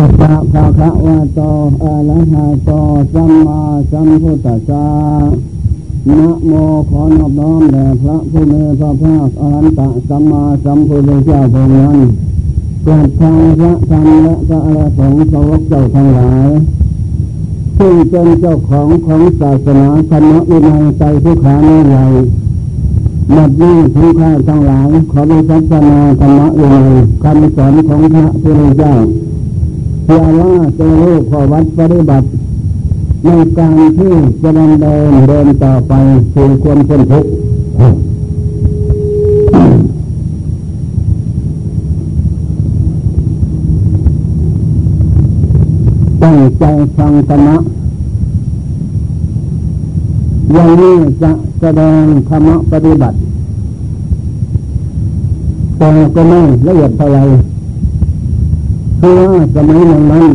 [0.00, 1.40] สัพพะคะวะโต
[1.82, 2.70] อะระหะโต
[3.12, 3.60] สัมมา
[3.90, 4.86] สัมพุทธัสสะ
[6.08, 6.52] นะโม
[6.90, 11.98] ขอนอบน้อมแด่พระผู้มีพระภาคอรหันตสัมมาสัมพุทธเจ้าองค์นั้น
[12.84, 16.48] เกิดทางพระธรรมและพระอรสงฆ์สาวกเจ้าทั้งหลาย
[17.78, 22.06] ซึ่งเป็นเจ้าของของศาสนาธรรมวินัยใจทุกขานิใหญ่
[23.32, 26.92] หมดนี้ทั้งข้าทั้งหลายขอมีศาสนาธรรมวินัย
[27.22, 28.94] คำสอนของพระพุทธเจ้า
[30.10, 32.26] เพื่อว่าจะรู้ข้อวัดปฏิบัติ
[33.24, 34.12] ในการที่
[34.42, 35.92] จะดำเดินเดินต่อไป
[36.34, 37.30] สู่ความพ้นทุกข์
[46.22, 46.64] ตั้งใจ
[46.96, 47.56] ฟังธรรมะ
[50.52, 53.16] อย่างนี้จะแสดงธรรมะปฏิบัติ
[55.78, 57.20] แต่ก็ไม่ละเอียดเท่าไร
[59.00, 60.26] เพราะว่าสมัยนั้นนั้น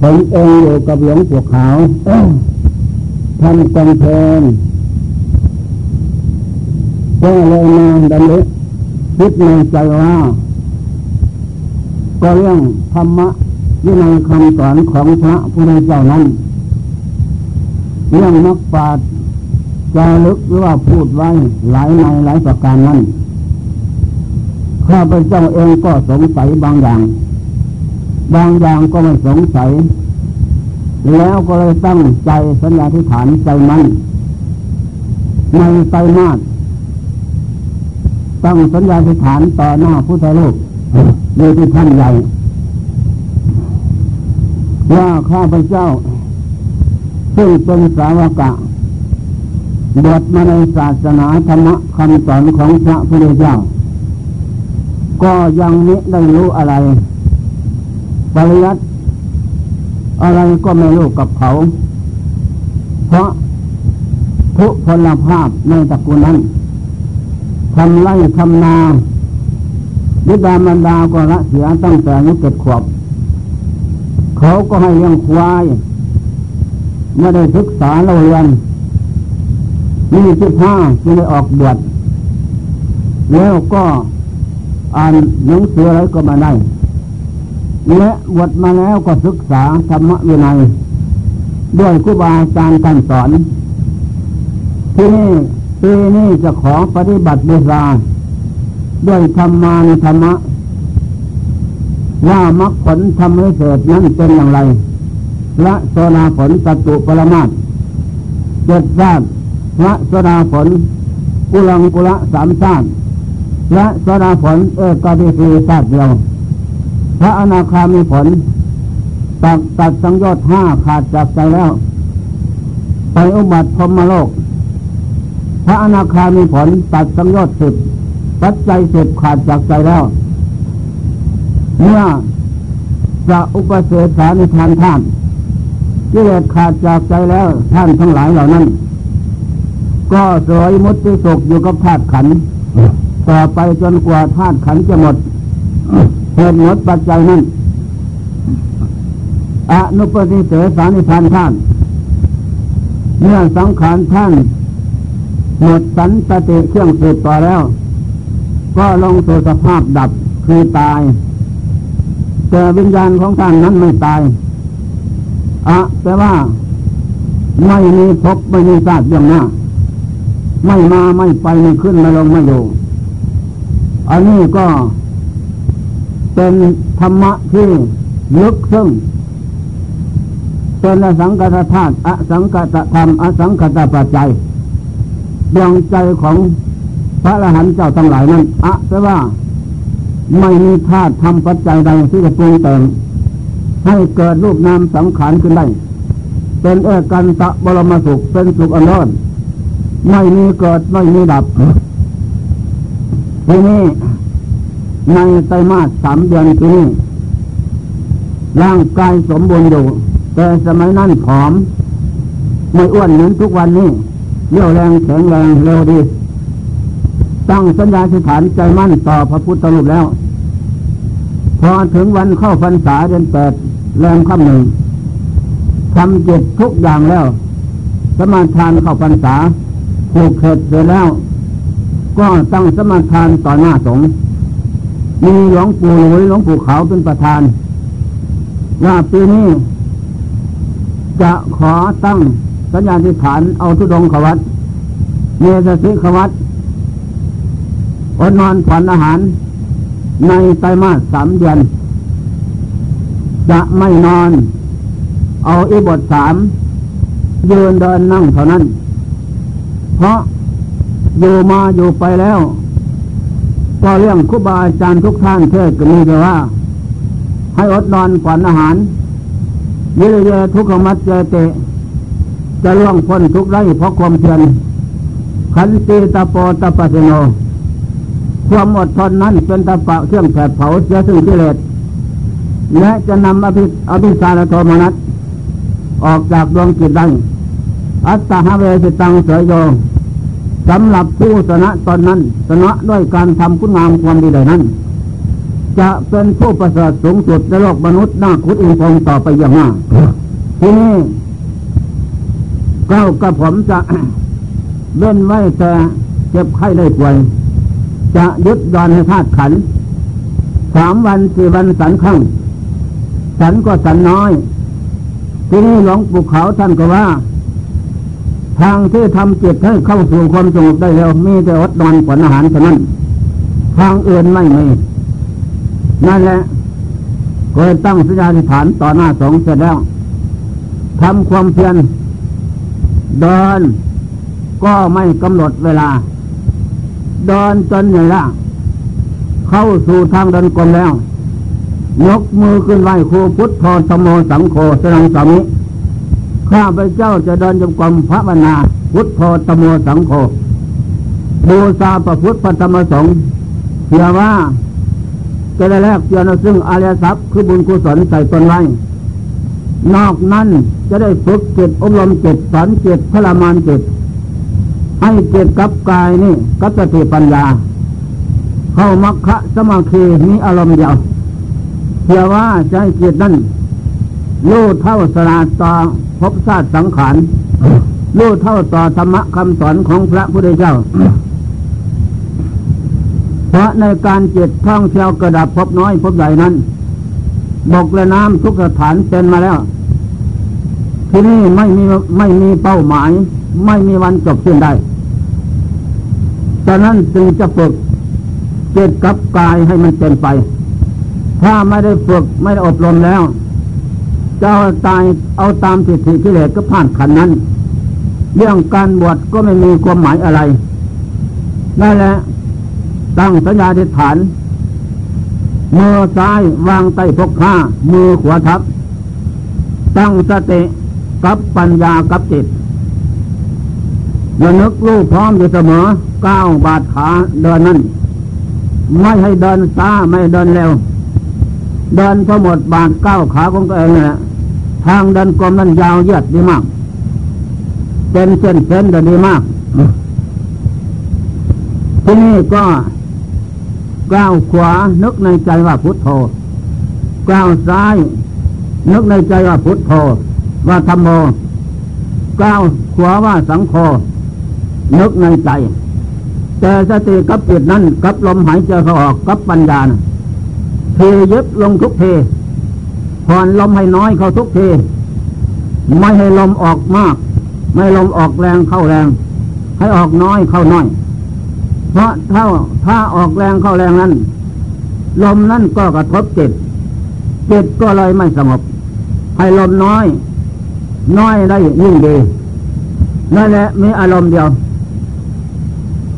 [0.00, 1.76] ผมเองอยู่กับหลวงปู่ขาว
[3.40, 4.04] ทำกำเพ
[4.40, 4.42] น
[7.20, 8.44] ก็เลยมาดำลึก
[9.18, 10.12] คิดในใจว่า
[12.22, 12.58] ก็เรื่อง
[12.92, 13.28] ธรรมะ
[13.84, 16.22] วินัยคำสอนของพระพุทธเจ้านั้น
[18.10, 19.06] เรื่องนักปราชญ์
[19.96, 21.28] จารึกหรือว่าพูดไว้
[21.72, 22.98] หลายในหลายประการนั้น
[24.88, 27.00] ข้าพเจ้าเองก็สงสัยบางอย่าง
[28.34, 29.70] บางอย่างก็ไม่สงสัย
[31.12, 32.30] แล้วก็เลยตั้งใจ
[32.62, 33.82] สัญญาธิฐานใจมัน
[35.56, 36.38] ในไตรมาส
[38.44, 40.54] ตั้งสัญญาธิฐานต่อหน้าพุทธโลก
[41.36, 42.10] โดยที่ท่านใหญ่
[44.92, 45.86] ว่าข้าพเจ้า
[47.36, 48.50] ซึ่งเป็นสาวกะ
[50.04, 53.54] บวชมาในศาสนาธรรมคำสอนของพระพุทธเจ้า
[55.22, 56.74] ก็ยังไม่ได้รู้อะไร
[58.34, 58.80] ปริยัติ
[60.22, 61.50] อะไรก็ไม่รู้กับเขา
[63.08, 63.28] เพราะ
[64.56, 66.36] ทุพลภาพในตระกูลนั้น
[67.76, 68.76] ทำไร่ทำนา
[70.28, 72.82] วิดามันดาก็ละเสียตั้งแต่อายุเจ็ดขวบ
[74.38, 75.64] เขาก็ให้เลี้ยงควาย
[77.18, 78.46] ไม่ได้ศึกษาเราเรียน
[80.12, 81.76] นี่สิบห้าจึงได้ออกบวช
[83.32, 83.84] แล้วก็
[84.96, 85.14] อ่าน
[85.46, 86.52] หนังสืออะไรก็มาได้
[87.98, 90.56] และบวชมาแล้วก็ศึกษาธรรมวินัย
[91.78, 93.28] ด้วยครูบาอาจารย์ท่านสอน
[94.96, 95.30] ที่นี่
[95.80, 97.82] ปีนี้จะขอปฏิบัติบูชา
[99.06, 100.32] ด้วยธรรมานุธรรมะ
[102.28, 104.58] ว่ามรรคผลทำให้เกิดนั้นเป็นอย่างไร
[105.64, 107.48] ละโซนาผลสตุปรมาต
[108.66, 109.24] เจ็ดชาติ
[109.84, 110.66] ละโซนาผล
[111.50, 112.86] กุลังกุละสามชาติ
[113.72, 116.10] และโซนาผลเอกาดิสีชาติเดียว
[117.20, 118.26] พระอนาคามีผล
[119.44, 121.72] ตัดตัดสังโยชน์ห้าขาดจากใจแล้ว
[123.12, 124.28] ไปอุบัติพรมโลก
[125.66, 127.74] พระอนาคามีผลตัดสังโยชน์สิบ
[128.42, 130.04] ปัจจัยสิบขาดจากใจแล้ว
[131.80, 132.00] เมื่อ
[133.30, 135.00] จะอุปเสสานิทานท่าน
[136.12, 138.64] กิเลสขาดจากใจแล้วท่านทั้งหลายเหล่านั้น
[140.12, 142.26] ก็สวยมุติสุขอยู่กับธาตุขัน
[143.28, 145.16] ต่อไปจนกว่าธาตุขันจะหมด
[146.36, 147.42] เหตุหมดปัจจัยนั้น
[149.72, 151.52] อนุปติเสสานิทานท่าน
[153.20, 154.32] เมื่อสังขารท่าน
[155.60, 157.62] หมดสันตติเครื่องสืบต่อแล้ว
[158.76, 160.10] ก็ลงสู่สภาพดับ
[160.46, 161.00] คือตาย
[162.50, 164.20] แต่วิญญาณของท่านนั้นไม่ตาย
[165.68, 166.32] อะแต่ว่า
[167.66, 169.42] ไม่มีพบไม่มีชาติอย่างหน้า
[170.66, 172.62] ไม่มาไม่ไปไม่ขึ้นไม่ลงไม่อยู่
[174.10, 174.66] อันนี้ก็
[176.34, 176.54] เป็น
[177.00, 177.68] ธรรมะที่
[178.40, 178.88] ลึกซึ้ง
[180.80, 184.28] เป็นอสังกัตธาตุอสังกัตธรรมอสังกัตปัจจัย
[185.54, 186.36] ดวงใจของ
[187.24, 189.18] พระอรหันต์เจ้าทั้งหลายนั้นอะแต่ว่า
[190.40, 192.80] ไม่มีธาตุทำปัจจัยใดที่จะปรุงแต่ง
[193.86, 195.66] ให้เกิดรูปนามสังขารขึ้นได้
[196.62, 199.08] เป็นเอกันตะบรมสุขเป็นสุขอันร้อน
[200.10, 201.44] ไม่มีเกิดไม่มีดับ
[203.46, 203.82] ทีนี้
[205.14, 205.18] ใน
[205.48, 206.86] ไตรมาสสามเดือนที่นี้
[208.62, 209.84] ร่างกายสมบูรณ์อยู่
[210.34, 211.52] แต่สมัยนั้นผอม
[212.74, 213.88] ไม่อ้วนเหมือนทุกวันนี้
[214.52, 215.98] เรี่ยวแรงแข็งแรงเร็วดี
[217.50, 220.04] ตั้งสัญญาสิฐานใจมั่นต่อพระพุทธรูปแล้ว
[221.60, 223.52] พอถึงวันเข้าพรรษาเดือนแปด
[224.00, 224.60] แรงค่ำหนึ่ง
[225.94, 227.26] ทำจิตทุกอย่างแล้ว
[228.18, 229.34] สมาทานเข้าพรรษา
[230.12, 231.06] ผูกเข็ดเสร็จแล้ว
[232.18, 234.06] ก็ตั้งสมาทานต่อหน้าสงฆ์
[235.24, 237.40] มีหลวงปู่หลุยหลวงปู่ขาวเป็นประธาน
[238.84, 239.46] ว่าปีนี้
[241.22, 241.72] จะขอ
[242.04, 242.18] ตั้ง
[242.72, 244.38] สัญญาธิฐานเอาทุดงขวัต
[245.40, 246.30] เมสสิขวัต
[248.20, 249.18] อดนอนผ่อนอาหาร
[250.28, 251.58] ในไตรมาสสามเดือน
[253.50, 254.30] จะไม่นอน
[255.44, 256.34] เอาอิบทสาม
[257.50, 258.62] ยืนเดินนั่งเท่านั้น
[259.96, 260.18] เพราะ
[261.18, 262.38] อยู่มาอยู่ไปแล้ว
[263.82, 266.36] ก็เรื่องครูบาอาจารย์ทุกท่านเทศก็มีแต่ว่า
[267.56, 268.74] ให้อดนอนผ่อนอาหาร
[269.96, 271.36] เยอะเยทุกขมัดเจเต
[272.64, 274.40] จะล่วงพ้นทุกไร้เพราะความเพียร
[275.54, 277.12] ขันตีตาโปตาปะเสโน
[278.48, 281.56] ความอดทนนั้นเป็นตะปะเครื่องแผดเผาเสียซึ่งกิเลส
[282.80, 284.92] และจะนำอภิอภิสารโทมนัส
[286.04, 287.06] ออกจากดวงจิตได้
[288.08, 289.52] อัตตาหเวสิตังเสยโย
[290.68, 294.62] สำหรับผู้สนะตอนนั้น สนะด้วยการทำคุณงามความดีใดนั้น
[295.78, 299.72] จะเป็นผู้ประเสริฐสูงสุดในโลกมนุษย์น่าคุดอินทรงต่อไปอย่างมาก
[300.60, 300.94] ทีนี้
[302.88, 303.78] เก้ากระผมจะ
[304.98, 305.70] เว้นไว้แต่
[306.30, 307.14] เจ็บไข้ได้ป่วย
[308.16, 309.52] จะยึดดอนให้ธาตุขัน
[310.74, 312.18] สามวันสี่วันสันข้าง
[313.40, 314.30] สันก็สันน้อย
[315.48, 317.04] ทีนี้หลวงปู่เขาท่านก็ว่า
[318.60, 322.76] ทางที่ทำจิตให้เข้าสู่ความสงบได้แล้ว มีแต่อดนอนผลอาหารเท่านั้น
[323.78, 324.64] ทางอื่นไม่มี
[326.06, 326.38] นั่นแหละ
[327.52, 329.76] เคยตั้งสัญญาธิฐานต่อหน้าสงฆ์เสร็จแล้ว
[331.00, 331.74] ทำความเพียร
[333.20, 333.60] เดิน
[334.64, 335.88] ก็ไม่กำหนดเวลา
[337.28, 338.22] เดินจนเหนื่อยละ
[339.48, 340.92] เข้าสู่ทางเดินกลมแล้ว
[342.06, 345.38] ยกมือขึ้นไหวครูพุทธพรธโมสังโฆสนังสามิ
[346.50, 348.54] ข้าพเจ้าจะเดินจงกรมพระบรรณา
[348.92, 350.12] พุทธโธตโมสังโฆ
[351.48, 353.12] บูชาประพุทธพระธรรมสงฆ์
[353.88, 354.30] เชื่อว่า
[355.58, 358.60] จะได้แลกเจียนซึ่งอารยทรัพย์คือบุญกุศลใส่ตนไว้
[359.94, 360.48] นอกนั้น
[360.88, 363.80] จะได้ฝึกเจิตอบรมเจิตสอนเจิตพลามานเจิต
[365.00, 367.44] ให้เจิตกับกายนี่กับสติปัญญา
[368.74, 370.94] เข้ามัคคะสมาคีมีอารมณ์เดียว
[372.04, 373.34] เชื่อว่าใจเจิตนั้น
[374.48, 375.72] รู้เท่าสลาดต่อ
[376.20, 377.14] ภพชาติสังขาร
[378.18, 380.74] รู้เท่าต่อธรรมะคำสอนของพระพุทธเจ้า
[383.50, 386.54] เพราะในการจิตท่องเที่ยวกระดับพบน้อยพบใหญ่นั้น
[387.72, 389.58] บกและน้ำทุกสถานเป็นมาแล้ว
[391.10, 391.84] ที่นี่ไม่มี
[392.18, 393.10] ไม่มีเป้าหมาย
[393.66, 394.72] ไม่มีวันจบสิ้นได้
[396.66, 397.72] ฉะนั้นจึงจะฝึก
[398.76, 400.26] จิตกับกายให้มันเป็นไป
[401.42, 403.22] ถ้าไม่ได้ฝึกไม่ได้อบรมแล้ว
[404.44, 405.04] จะเอาตาย
[405.38, 407.30] เอาตามสิทธิกิเลสก็ผ่านขันนั้น
[408.36, 410.40] เรื่องการบวชก็ไม่มีความหมายอะไร
[411.80, 412.14] นั่นแหละ
[413.18, 414.16] ตั้งสัญญาธิฐาน
[415.76, 417.54] มือซ้ายวางใต้พกผ้า
[417.92, 418.60] มือขวาทับ
[419.96, 420.60] ตั้งสติ
[421.24, 422.46] กับปัญญากับจิต
[424.42, 425.84] ระนึกรู้พร้อมอยู่เสมอ
[426.26, 427.08] ก้าวบาดขา
[427.42, 427.78] เดินนั้น
[429.00, 430.70] ไม่ให้เดินซ้าไม่เดินเร็ว
[431.96, 434.18] เดินพอหมดบาดก้าวขาของตัวเองนี่แหละ
[434.86, 436.62] ทางเดินกลมนั้นยาวเยืดดีมาก
[438.12, 439.42] เป็นเส้นเส้นดีมาก
[442.04, 442.64] ที่นี่ก็
[444.14, 444.70] ก้าวขวา
[445.02, 446.08] นึกในใจว่าพุทโธ
[447.30, 447.96] ก้าวซ้าย
[448.92, 449.92] นึกในใจว่าพุทโธ
[450.68, 451.08] ว่าธรรมโม
[452.42, 452.60] ก้าว
[452.94, 453.74] ขวาว่าสังโฆ
[454.98, 455.50] นึกในใจ
[456.60, 459.80] แต่สติกับจิตนั้นกับลมหายใจเขาออกกับปัญญา
[460.94, 460.98] เท
[461.32, 462.04] ยึดลงทุกเท
[463.26, 464.68] ผ่อนลมให้น้อยเข้าทุกที
[466.00, 467.14] ไม่ให้ลมออกมาก
[467.74, 469.06] ไม่ลมออกแรงเข้าแรง
[469.78, 470.86] ให้ออกน้อยเข้าน้อย
[471.92, 472.46] เพราะเท่า
[472.84, 474.12] ถ้าออกแรงเข้าแรงนั้น
[475.22, 476.50] ลมนั้นก็กระทบจิต
[477.50, 478.60] จิตก็เลยไม่สงบ
[479.38, 480.04] ให้ลมน้อย
[481.18, 482.16] น้อยได้ยิ่งดี
[483.34, 484.48] นั่นแหละมีอารมณ์เดียว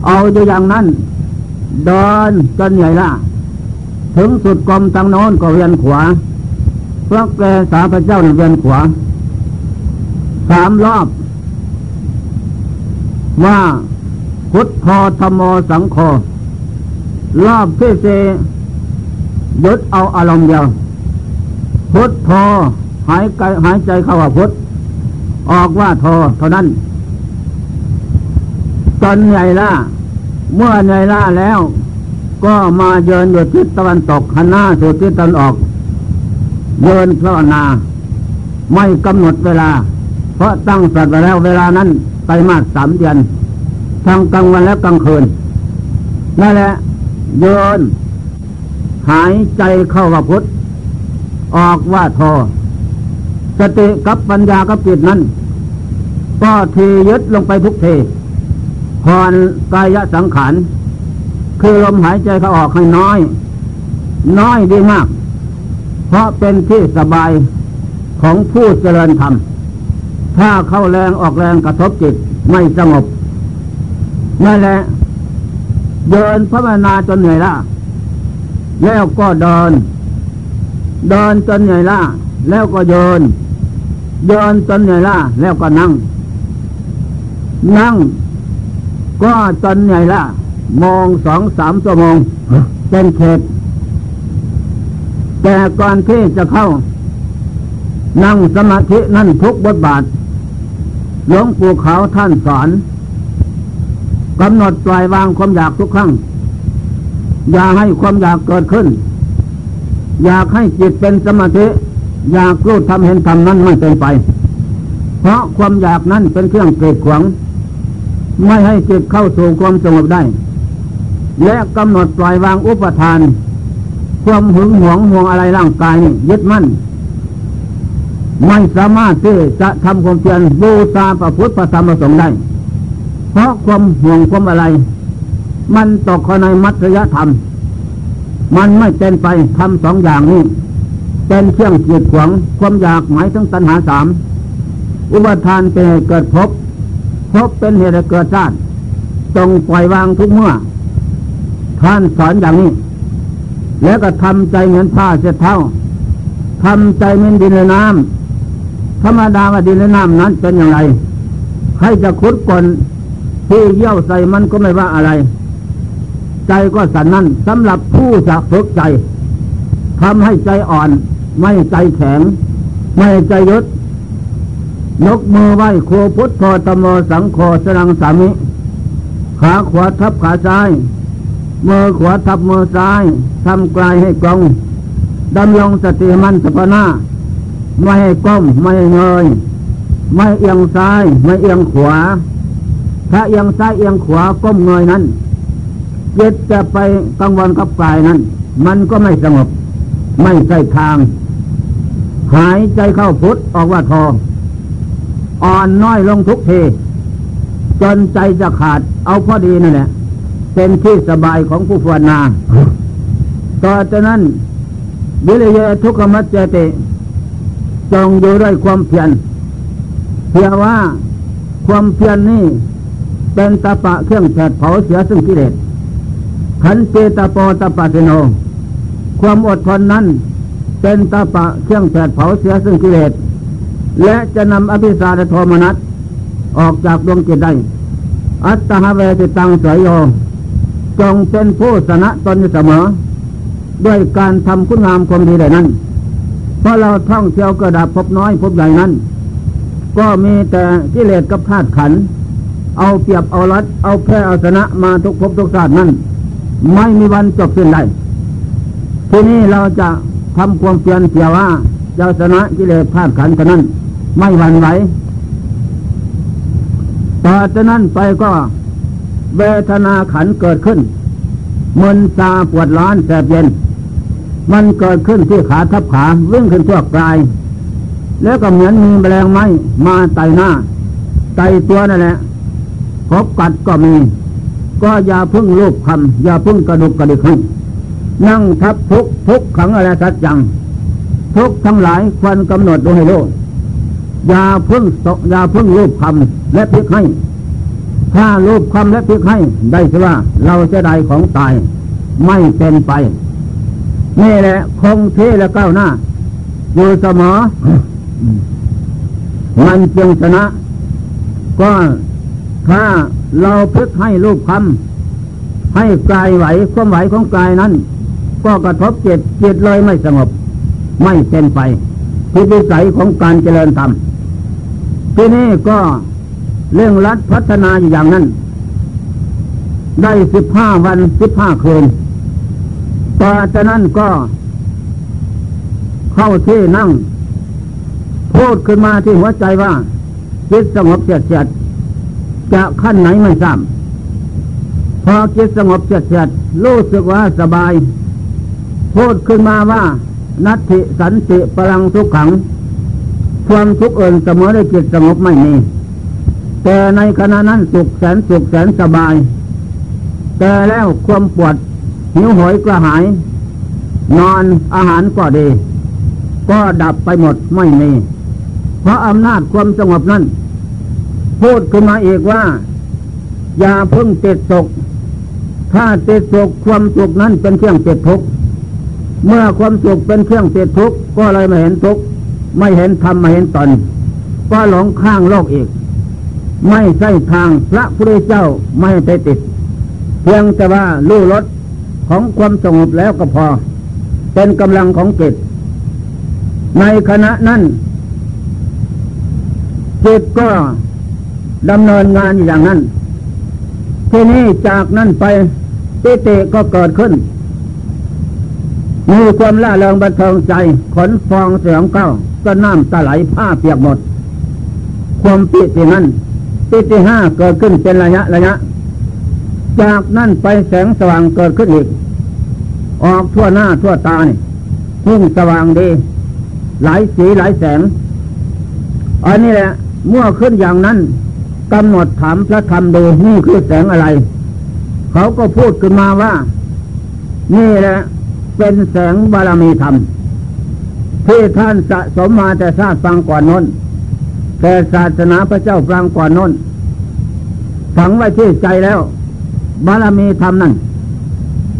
[0.06, 0.84] เอาอยู่อย่างนั้น
[1.86, 3.08] เดินจนใหญ่ละ
[4.16, 6.00] ถึงสุดกลมทางโน้นก็เวียนขวา
[7.08, 8.80] พระแกสาพระเจ้าในเวียนขวา
[10.50, 11.06] สามรอบ
[13.44, 13.58] ว่า
[14.52, 14.88] พุทธ
[15.20, 15.96] ธรรมสังโฆ
[17.46, 18.20] รอบที่สี่
[19.64, 20.64] ยึดเอาอารมณ์เดียว
[21.92, 22.12] พุทธ
[23.08, 24.50] หายใจหายใจเข้าว่าพุทธ
[25.50, 26.06] ออกว่าโท
[26.38, 26.66] เท่านั้น
[29.02, 29.70] ตอนใหญ่ละ
[30.56, 31.58] เมื่อใหญ่ละแล้ว
[32.44, 35.54] ก็มาเยินอยู่ทิศตะวันตกหันหน้าสู่ทิศตะวันออก
[36.84, 37.62] เดินภาวนา
[38.74, 39.70] ไม่กำหนดเวลา
[40.36, 41.88] เพราะตั้งสัตว์ไว้แล้วเวลานั้น
[42.26, 43.16] ไปมาสามเดือน
[44.06, 45.24] ทั้งกลางวันและกลางคืน
[46.40, 46.70] นั่นแหละ
[47.40, 47.44] โย
[47.78, 47.80] น
[49.10, 50.42] หายใจเข้าว่าพุทธ
[51.56, 52.22] ออกว่าโท
[53.58, 55.20] สติกับปัญญากับจิตนั้น
[56.42, 57.86] ก็ทียึดลงไปทุกเท
[59.04, 59.32] พร
[59.72, 60.52] กายสังขาร
[61.62, 63.18] คือลมหายใจเขาออกให้น้อย
[64.40, 65.06] น้อยดีมาก
[66.08, 67.30] เพราะเป็นที่สบาย
[68.22, 69.34] ของผู้เจริญธรรม
[70.38, 72.14] ถ้าเข้าแรงออกแรงกระทบจิต
[72.50, 73.04] ไม่สงบ
[74.44, 74.78] นั่นแหละ
[76.10, 77.54] เดินพระนาจนเหนื่อยล้า
[78.84, 79.70] แล้วก็เดิน
[81.10, 82.00] เดินจนเหนื่อยล้า
[82.50, 83.20] แล้วก็โยน
[84.26, 85.90] โยนจนเหนื่อยล้าแล้วก็นั่ง
[87.78, 87.94] นั่ง
[89.22, 90.22] ก็จนเหนื่อยล้า
[90.82, 92.16] มองสองสามชั่วโมง
[92.90, 93.40] เป็นเขต
[95.48, 96.66] แต่ก่อนที่จะเข้า
[98.24, 100.02] นั่งสมาธินั่นทุกบทบาท
[101.28, 102.68] หลวงปู่เขาท่านสอน
[104.40, 106.10] กำหนดปล่อยวางความอยากทุกครั้ง
[107.52, 108.86] อย่าให้ความอยากเกิดขึ้น
[110.24, 111.66] อยากให้จิตเป็นสมาธิ
[112.32, 114.06] อยากรู้ทำเห็นทำนั้นไม่เป็นไป
[115.20, 117.22] เพราะความอยากนั้นเป็นเครื่องเกิดขวาง
[118.44, 120.22] ไม่ให้จิตเข้าสู่ความสงบได้
[121.44, 123.20] และกำหนดปล่อยวางอุปทาน
[124.26, 126.64] ความหึงหวงห่วงอะไรร่างกายนี่ยึดมั่น
[128.46, 132.28] ไม่สามารถที่จะทำความเพียรบูชาพระพุทธพระธรรมพระสงฆ์ได้
[133.32, 134.64] เพราะความห่วงความอะไร
[135.74, 137.28] มันตกในมัธยธรรม
[138.56, 139.26] มันไม่เป็นไป
[139.58, 140.42] ทำสองอย่างนี้
[141.28, 142.28] เป็นเครื่องเกียดขวาง
[142.58, 144.06] ความอยากหมายถึงตัณหาสาม
[145.12, 146.48] อุปทานเป็นเกิดพบ
[147.32, 148.54] พบเป็นเหตุเกิดชาติ
[149.36, 150.50] ตรงปล่อยวางทุกเมื่อ
[151.80, 152.70] ท่านสอนอย่างนี้
[153.86, 155.54] แล้วก็ทำใจเหมือนผ้าเส็จเท้า
[156.64, 160.78] ทำใจเหมือนดินและน้ำธรรมดาว่าดินและน้ำนั้นเป็นอย่างไร
[161.78, 162.64] ใครจะขุดก่อน
[163.48, 165.10] ที่เยี่ยวใส่มันก็ไม่ว่าอะไร
[166.48, 168.82] ใจก็สันนั่นสำหรับผู้จะฝึกใจ
[170.00, 170.90] ทำให้ใจอ่อน
[171.40, 172.20] ไม่ใจแข็ง
[172.96, 173.64] ไม่ใจยศ
[175.06, 178.28] ยกมือไหว้ครูพุทธโธตโมสังโฆสนังสามิ
[179.40, 180.68] ขาขวาทับขาซ้าย
[181.68, 183.04] มือขวาทับมือซ้าย
[183.46, 184.40] ทำกลายให้กลง
[185.36, 186.84] ดำลงสติมันสปนา
[187.82, 189.26] ไม่ให้ก้มไม่ให้เงย
[190.14, 191.96] ไม่เอียงซ้ายไม่เอียงขวา
[193.10, 195.02] ถ้าเอียงซ้ายเอียงขวาก้มเงยนั้น
[196.18, 196.78] จิตจะไป
[197.20, 198.18] กังวลกับกายนั้น
[198.66, 199.48] มันก็ไม่สงบ
[200.22, 200.96] ไม่ใช่ทาง
[202.34, 204.12] หายใจเข้าพุทธออกว่าทอง
[205.44, 206.60] อ่อนน้อยลงทุกที
[207.82, 209.88] จนใจจะขาดเอาพอดีนั่นแหละ
[210.58, 212.18] เป็นที่สบายของผู้ภาวนา
[213.64, 214.20] ต่อจากนั้น
[215.26, 216.64] วิริยะทุกขมัจเจติ
[217.92, 219.08] จงอยู่ด้วยความเพียร
[220.30, 220.76] เพียว่า
[221.66, 222.44] ความเพียรนนี่
[223.34, 225.52] เป็นตาปะเครื่องแผดเผาเสียซึ่งกิเลส
[226.62, 228.10] ขันเจตาปตาปะเสโน
[229.20, 230.04] ความอดทนนั้น
[230.82, 233.12] เป็นตาปะเครื่องแผดเผาเสียซึ่งกิเลส
[234.02, 235.76] และจะนำอภิสารโทมนัส
[236.58, 237.52] ออกจากดวงจิตได้
[238.46, 239.88] อัตตาเวติตังสยโย
[241.00, 242.82] จงเป็นผู้สนะตนเสมอ
[243.86, 245.66] ด้วยการทำคุณงามความดีใดนั้น
[246.60, 248.90] เพราะเราท่องเที่ยวกระดับพบน้อยพบใหญ่นั้น
[249.98, 250.62] ก็มีแต่
[250.94, 251.92] กิเลสกับธาตุขัน
[252.78, 255.88] เอาเปรียบเอารัดเอาแพ้เอาชนะมาทุกภพทุกชาตินั้น
[256.74, 257.82] ไม่มีวันจบสิ้นได้
[259.10, 259.88] ทีนี้เราจะ
[260.36, 261.46] ทำความเพียรเสียว่า
[261.96, 263.62] เจ้าชนะกิเลสธาตุขันธ์นั้น
[264.18, 264.66] ไม่หวั่นไหว
[267.24, 268.30] ต่อจากนั้นไปก็
[269.38, 270.78] เวทนาขันเกิดขึ้น
[271.80, 273.46] มึนตาปวดร้อนแสบเย็น
[274.52, 277.16] มันเกิดขึ้นที่ขาทับขาวิ่งขึ้นทั่วกาย
[278.22, 279.44] แล้วก็เหมือนมีแมลงไม้
[279.86, 280.48] มาไต่หน้า
[281.36, 282.16] ไต่ตัวนั่นแหละ
[283.08, 283.94] พบกัดก็มี
[284.82, 287.34] ก็อย่าพึ่งลูกคำอย่าพึ่งกระดุกกระดิกให้
[288.26, 290.38] นั่งทับทุกทุกขังอะไรสัจจัง
[291.36, 293.22] ทุกทั้งหลายควรกำหนดดูให้รู้
[294.28, 297.02] อย่าพึ่งตอย่าพึ่งรูปคำและพิกให้
[298.16, 299.38] ถ้ารูปคำและพิกให้
[299.72, 300.14] ได้สิว่า
[300.46, 301.52] เราจะได้ของตาย
[302.26, 302.92] ไม่เป็นไป
[304.20, 305.86] นี่แหละคงเทและก้าวหน้า
[306.74, 307.36] อยู่เสมอ
[309.66, 310.44] มันจึงชนะ
[311.60, 311.72] ก็
[312.68, 312.82] ถ้า
[313.42, 317.72] เราพึกให้รูปคำให้กายไหวความไหวของกายนั้น
[318.44, 320.28] ก็กระทบจิตจิตเลยไม่สงบ
[321.04, 321.60] ไม่เป็นไป
[322.32, 323.90] ทิวิสัยของการเจริญธรรม
[325.16, 325.78] ที่นี่ก็
[326.74, 328.24] เรื่องรัดพัฒนาอยู่อย่างนั้น
[330.02, 331.84] ได้สิบห้าวันสิบห้าคืน
[333.22, 334.08] ต่อจากนั้นก็
[336.14, 336.88] เข้าที่นั่ง
[338.34, 339.72] พูดขึ้นมาที่หัวใจว่า
[340.50, 341.46] จิตสงบเสียดเสียด
[342.52, 343.58] จะขั้นไหนไม่ทราบ
[345.04, 346.28] พอจิตสงบเฉียดเฉียด
[346.64, 347.72] รู้สึกว่าสบาย
[348.94, 349.82] พูดขึ้นมาว่า
[350.46, 352.28] นัตถิสันติพลังทุกขัง
[353.48, 355.52] ความทุกข์เอินเสมอได้จิตสงบไม่มี
[356.68, 359.14] แต่ในขณะนั้นสุขแสนสุขแสนสบาย
[360.38, 361.56] แต่แล้วความปวด
[362.14, 363.02] หิวโหยกระหาย
[364.18, 364.44] นอน
[364.74, 365.46] อาหารก็ดี
[366.50, 367.90] ก็ดับไปหมดไม่มี
[368.82, 370.22] เพราะอำนาจความสงบนั้น
[371.42, 372.42] พูดขึ้นมาอีกว่า
[373.60, 374.66] อย่าพึ่งติดสุข
[375.72, 378.24] ถ้าติดสุขความสุขนั้นเป็นเครื่องติดทุกข์
[379.26, 382.02] เมื่อความสุขเป็นเครื่องติดทุกข์ก็เลยไม่เห็นทุกข์
[382.58, 383.68] ไม่เห็นธรรมไม่เห็นตน
[384.50, 385.68] ก็หลงข้างโลกอีก
[386.68, 388.44] ไม่ใช่ทางพระพุทธเจ้า
[388.80, 389.38] ไม่ไปติด
[390.22, 391.44] เพียงแต่ว่าลู่รถ
[392.08, 393.46] ของความสงบแล้วก็พอ
[394.34, 395.34] เป็นกำลังของจิต
[396.80, 397.62] ในขณะนั้น
[400.04, 400.48] จิตก็
[401.70, 402.80] ดำเนินงานอย่างนั้น
[404.10, 405.24] ทีนี้จากนั้นไป
[406.02, 407.12] ปิติก็เกิดขึ้น
[409.10, 410.54] มีความล่าเริงบันเทิงใจ
[410.94, 412.06] ขนฟองเสียงเก้า
[412.44, 413.98] ก็น้ำตาไหลผ้าเปียกหมด
[415.22, 416.04] ความปิตินั้น
[416.70, 418.52] ปิติห้าเกิดขึ้นเป็นระยะระยะ
[419.80, 421.86] จากนั้นไปแสงสว่างเกิดขึ้นอีก
[423.04, 424.38] ออกทั่วหน้าทั่วตาเนี่ย
[425.04, 425.88] พุ่งสว่างดี
[426.84, 427.80] หลายสีหลายแสง
[429.26, 429.70] อันนี้แหละ
[430.08, 430.98] เมื่อขึ้นอย่างนั้น
[431.72, 434.06] กำหนดถามพระธรรมดูนี่คือแสงอะไร
[435.12, 436.32] เขาก็พูดขึ้นมาว่า
[437.54, 437.96] นี่แหละ
[438.56, 439.94] เป็นแสงบารมีธรรม
[441.26, 443.64] ที่ท่านสะสมมาแต่ชาติฟังก่อนนั้น
[444.60, 446.52] แต่ศาสนาพระเจ้าฟังก่อนน้น
[447.96, 448.98] ฝังไว้ที่ใจแล้ว
[449.86, 450.72] บารมีธรรมนั้น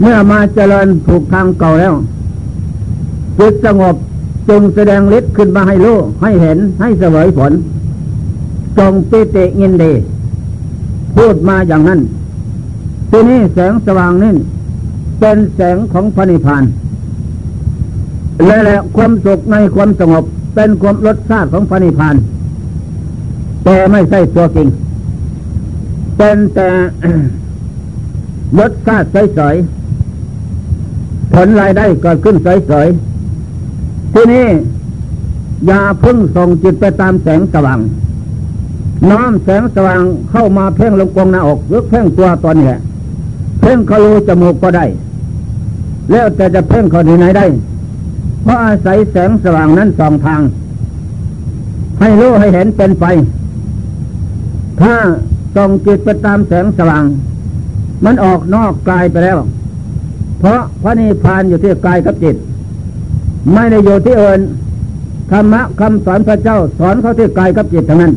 [0.00, 1.94] เมื่อมาเจริญถูกทางเก่าแล้ว
[3.38, 3.96] จิตสงบ
[4.48, 7.52] จงแสดงฤทธิ์ขึ้นมาให้รู้ให้เห็นให้เสวยผล
[8.78, 9.92] จงปิติยินดี
[11.16, 12.00] พูดมาอย่างนั้น
[13.10, 14.34] ทีนี้แสงสว่างนี่
[15.20, 16.62] เป็นแสงของพระนิพพาน
[18.46, 22.14] และแหละความสุขในความสงบเป็นความรสชาติของพระนิพพาน
[23.68, 24.68] แต่ไม่ใช่ตัวจริง
[26.16, 26.68] เป็นแต่
[28.58, 34.46] รสชาติใสๆผลรายได้เกิดขึ้นใสๆที่นี้
[35.66, 37.80] อย่าพึ่งส่งจิตไปตามแสงสว่าง
[39.10, 40.00] น้อมแสงสว่าง
[40.30, 42.74] เข้ามาเพ่งลงกงหน้าอกหรือเพ่งตัวตอนนี้
[43.60, 44.86] เพ่งเขารูจมูกก็ได้
[46.10, 47.46] แล้วแต่จะเพ่งเขาที่ไหนได้
[48.42, 50.40] เพราะอาศัยแสงสว่างนั้นสองทาง
[52.00, 53.06] ให้รู้ให้เห็นเป็นไป
[54.80, 54.94] ถ้า
[55.54, 57.04] ส่องจิตไปตามแสงสว่าง
[58.04, 59.38] มันออกนอกกายไปแล้ว
[60.40, 62.36] เพราะพระนิพพานอยู่ที่กายกับจิต
[63.52, 64.40] ไม่ได้อยู่ที่เอิน
[65.30, 68.12] ธรรมะคำสอนพระเจ้าสอนเขาที่กายกับจิตทั้งนั้น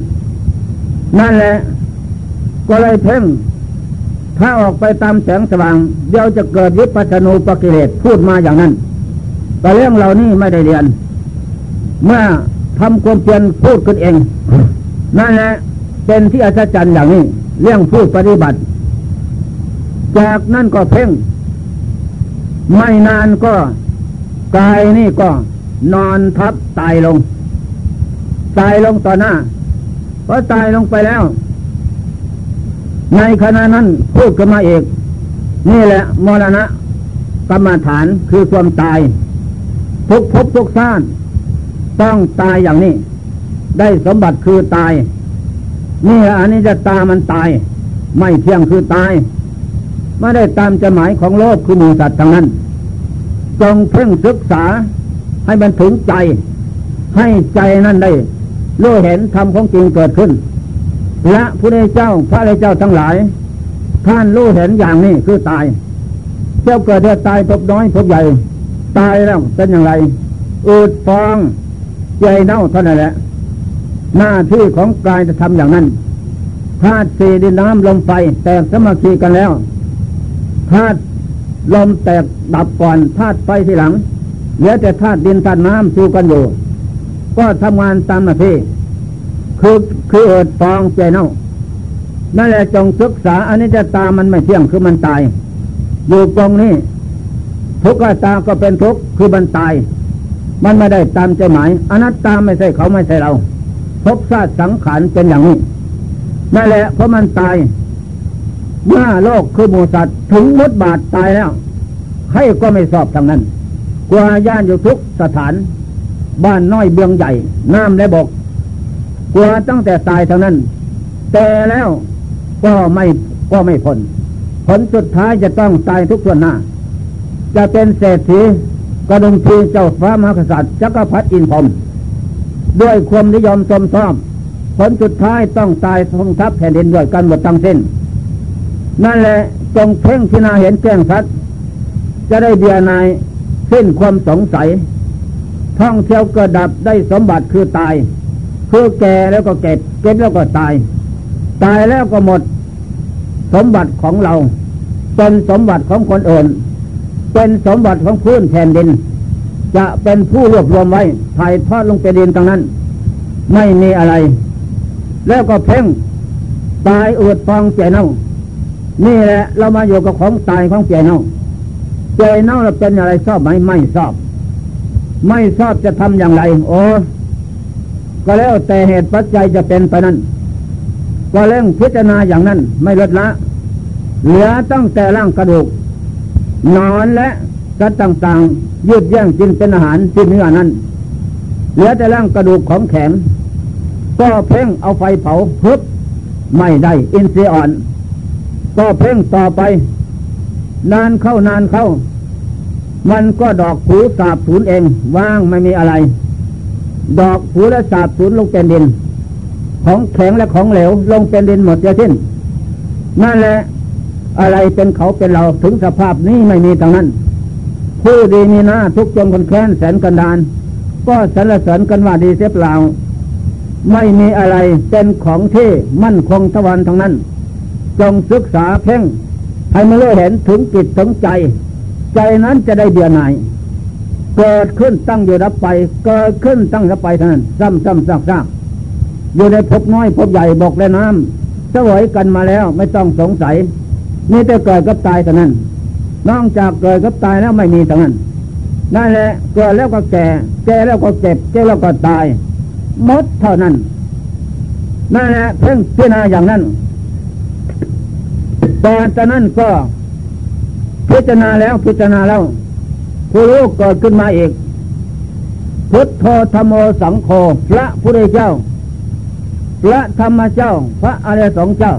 [1.20, 1.56] นั่นแหละ
[2.70, 3.24] ก็เลยเพ่ง
[4.40, 5.76] ถ้าออกไปตามแสงสว่าง
[6.10, 8.72] เดี๋ยวจะเกิดวิปัสสนูปกิเลสพูดมาอย่างนั้น
[9.62, 10.86] แต่เรื่องเหล่านี้ไม่ได้เรียน
[12.06, 12.22] เมื่อ
[12.80, 14.16] ทำความเพียรพูดขึ้นเอง
[15.20, 15.52] นั่นแหละ
[16.12, 17.24] เป็นที่อัศจรรย์อย่างนี้
[17.62, 18.58] เรื่องพูดปฏิบัติ
[20.20, 21.10] จากนั้นก็เพ่ง
[22.76, 23.56] ไม่นานก็
[24.58, 25.30] กายนี่ก็
[25.94, 27.18] นอนทับตายลง
[28.60, 29.34] ตายลงต่อหน้า
[30.28, 31.24] พอตายลงไปแล้ว
[33.18, 34.84] ในขณะนั้นพูดกันมาเอก
[35.70, 36.64] นี่แหละมรณะ
[37.50, 39.00] กรรมฐานคือความตาย
[40.10, 41.04] ทุกภพทุกชาติ
[42.02, 42.94] ต้องตายอย่างนี้
[43.80, 44.94] ได้สมบัติคือตาย
[46.08, 47.50] นี่อันนี้จะตามันตาย
[48.20, 49.12] ไม่เที่ยงคือตาย
[50.20, 52.46] ไม่ได้ตามจะหมายของโลกคือมูสัตว์ทั้งนั้น
[53.62, 54.64] จงเพ่งศึกษา
[55.46, 56.14] ให้มันถึงใจ
[57.18, 58.12] ให้ใจนั่นได้
[58.84, 60.32] รู้เห็นธรรมของจริงเกิดขึ้น
[61.32, 63.16] และพระเจ้าพระเจ้าทั้งหลาย
[64.08, 65.66] ท่านรู้เห็นอย่างนี้คือตาย
[66.64, 68.22] เจ้าเกิดเดือตายพบน้อยพบใหญ่
[69.00, 69.92] ตายแล้วเป็นอย่างไร
[70.68, 71.38] อืดฟอง
[72.22, 73.12] ใจเน่าเท่านั้นแหละ
[74.18, 75.86] หน้าที่ของกายจะทำอย่างนั้น
[76.84, 78.12] ธาตุสี่ดินน้ำลมไฟ
[78.44, 79.52] แตกสมาธิกันแล้ว
[80.72, 81.00] ธาตุ
[81.74, 82.24] ลมแตก
[82.56, 83.94] ดับก่อนธาตุไฟทีหลัง
[84.58, 86.44] เหลือแต่ธาตุดินธาตุน้ำสู้กันอยู่
[87.38, 88.56] ก็ทำงานตามหน้าที่
[89.62, 89.78] คือ
[90.12, 91.28] คือเอิดฟองใจเน่า
[92.38, 95.22] นั่นแหละจงศึกษาอันนี้จะตามันไม่เที่ยงคือมันตาย
[96.10, 96.74] อยู่ตรงนี้
[97.84, 99.74] ทุกข์ตาก็เป็นทุกข์คือมันตาย
[100.64, 103.32] มันไม่ได้ตามใจหมายอนัตตาไม่ใช่เขาไม่ใช่เรา
[104.06, 105.58] ภพชาติสังขารเป็นอย่างนี้
[106.56, 107.56] นั่นแหละเพราะมันตาย
[108.88, 111.50] เมื่อโลกคือหมูสัตว์ถึงมดบาทตายแล้ว
[112.32, 113.42] ใครก็ไม่สอบทางนั้น
[114.12, 115.54] กว่าย่านอยู่ทุกสถาน
[116.44, 117.32] บ้านน้อยเบืองใหญ่
[117.74, 118.28] น้ำและบก
[119.34, 120.56] กลัวตั้งแต่ตายท่านั้น
[121.34, 121.88] แต่แล้ว
[122.64, 123.06] ก็ไม่
[123.52, 123.98] ก็ไม่พ้น
[124.68, 126.54] ผลสุดท้ายจะต้องตายทุกส่วนหน้า
[127.56, 128.42] จะเป็นเศรษฐี
[129.10, 131.66] กระดุมพีเจ้าฟ้ามหากษัตริย์จักรพรรดิอินพรม
[132.82, 134.14] ด้วยความนิยมชมชอบ
[134.78, 137.78] ผลสุดท้ายต้องตายทงทัพแผ่นดินด้วยกันหมดทั้งสิ้น
[139.04, 139.40] นั่นแหละ
[139.76, 141.24] จงเพ่งพินาเห็นแจ้งชัด
[142.30, 143.06] จะได้เบียนาย
[143.72, 144.68] สิ้นความสงสัย
[145.80, 147.94] ท่องเที่ยวเกิดดับได้สมบัติคือตาย
[148.72, 150.74] คือแก่แล้วก็เก็บ เก็บแล้วก็ตาย
[151.64, 152.42] ตายแล้วก็หมด
[153.54, 154.34] สมบัติของเรา
[155.18, 156.46] เป็นสมบัติของคนอื่น
[157.34, 158.88] เป็นสมบัติของพื้นแผ่นดิน
[159.76, 161.04] จะเป็นผู้รวบรวมไว้
[161.38, 162.62] ถ่ายทอดลงไปดินตรงนั้น
[163.54, 164.14] ไม่มีอะไร
[165.28, 165.86] แล้วก็เพ่ง
[166.88, 168.06] ตายอืดฟองเจเน่า
[169.06, 171.18] นี่แหละเรามาอยู่กับของตายของเจเน่า
[172.18, 174.14] เจเน่าเราเป็นอะไรชอบไหมไม่ชอบ
[175.28, 176.82] ไม่ชอบจะทำอย่างไร โอ้
[178.26, 180.16] ก็แล้วแต่เหตุปัจจัยจะเป็นไปนั้น
[181.34, 183.28] ก็เร่งพิจารณาอย่างนั้น ไม่ลดละ
[184.26, 185.66] เหลือตั้งแต่ร่างกระดูก
[186.76, 187.30] นอนและ
[187.80, 190.70] สัตว์ต่างๆยืดแย่งกินเป็นอาหารที่เนื้อนั้น
[191.76, 193.12] เหลือแต่ร่างกระดูกของแข็ง
[194.20, 195.80] ก็เพ่งเอาไฟเผาพึบ
[196.58, 197.70] ไม่ได้อินทรีย์อ่อน
[198.78, 199.62] ก็เพ่งต่อไป
[200.92, 201.86] นานเข้านานเข้า
[203.12, 204.84] มันก็ดอกผูสาบสูญเอง
[205.16, 205.94] ว่างไม่มีอะไร
[207.20, 208.84] ดอกผูและสาบสูญลงเป็นดิน
[209.86, 212.12] ของแข็งและของเหลวลงเป็นดินหมดจะสิ้น
[213.22, 213.58] นั่นแหละ
[214.40, 217.08] อะไรเป็นเขาเป็นเราถึงสภาพนี้ไม่มีทางนั้น
[218.04, 220.38] ผู้ดีมีหน้าทุกจนคนแค้นแสนกันดาน
[221.08, 222.74] ก็สรรเสริญกันว่าดีเสียเปล่า
[223.92, 224.58] ไม่มีอะไร
[224.90, 225.70] เป็นของที่
[226.04, 227.14] มั่นคงทวันทั้งนั้น
[228.00, 229.02] จงศึกษาเพ่ง
[229.74, 231.28] ให้มันรู้เห็นถึงจิตถึงใจ
[232.16, 233.32] ใจนั้นจะได้เบียนาย
[234.38, 235.68] เกิดขึ้นตั้งอยู่รับไป
[236.06, 238.46] เกิดขึ้นตั้งรับไปเท่านั้นซ้ำซ้ำซากซาก
[239.36, 243.56] อยู่ในภพน้อยภพใหญ่บอกและน้ำเสวยกันมาแล้วไม่ต้องสงสัย
[244.32, 245.52] นี่แต่เกิดกับตายเท่านั้น
[246.30, 248.14] นอกจากเกิดกับตายแล้วไม่มีเท่านั้น
[248.96, 250.26] นั่นแหละเกิดแล้วก็แก่
[250.66, 252.26] แก่แล้วก็เจ็บเจ็บแล้วก็ตาย
[253.06, 253.74] หมดเท่านั้น
[255.16, 256.62] นั่นแหละเพ่งพิจารณาอย่างนั้น
[258.86, 259.70] ตอนจากนั้นก็
[261.10, 262.42] พิจารณาแล้วพิจารณาแล้ว
[263.32, 264.52] ผู้รู้เกิดขึ้นมาอีก
[265.92, 267.30] พุทโธธรรมโอสังโฆ
[267.70, 268.50] พระพุทธเจ้า
[269.84, 271.94] พระธรรมเจ้า พระอริยสงฆ์เจ้า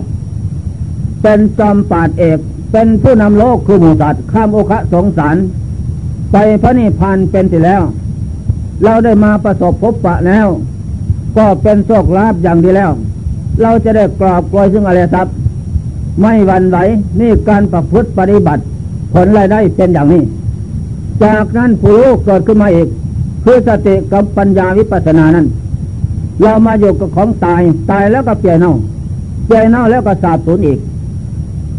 [1.23, 2.39] เป็นจอมปาดเอก
[2.73, 5.37] เป็นผู้นำโลกคือหมูสัตว์ข้ามโอคะสงสาร
[6.33, 7.83] ไปพระนิพพานเป็นที่แล้ว
[8.85, 10.47] เราได้มาประสบพบปะแล้ว
[11.37, 12.91] ก็เป็นโชคลาภอย่างดีแล้ว
[13.63, 15.35] เราจะได้กรอบกลอยซึ่งอะไรทรัพย์
[16.21, 16.79] ไม่หวันไหว
[17.21, 18.63] นี่การประพฤติปฏิบัติ
[19.13, 20.23] ผลรายได้เป็นอย่างนี้
[21.25, 22.89] จากนั้นผู้รู้เกิดขึ้นมาอีก
[23.45, 25.47] คือสติกับปัญญาวิปัสสนานั้น
[26.43, 28.75] เรามาอยู่กับของตายตายแล้วก็เปลี่ยนเน่า
[29.47, 30.79] เปลี่ยนเน่าแล้วก็สาบสูญอีก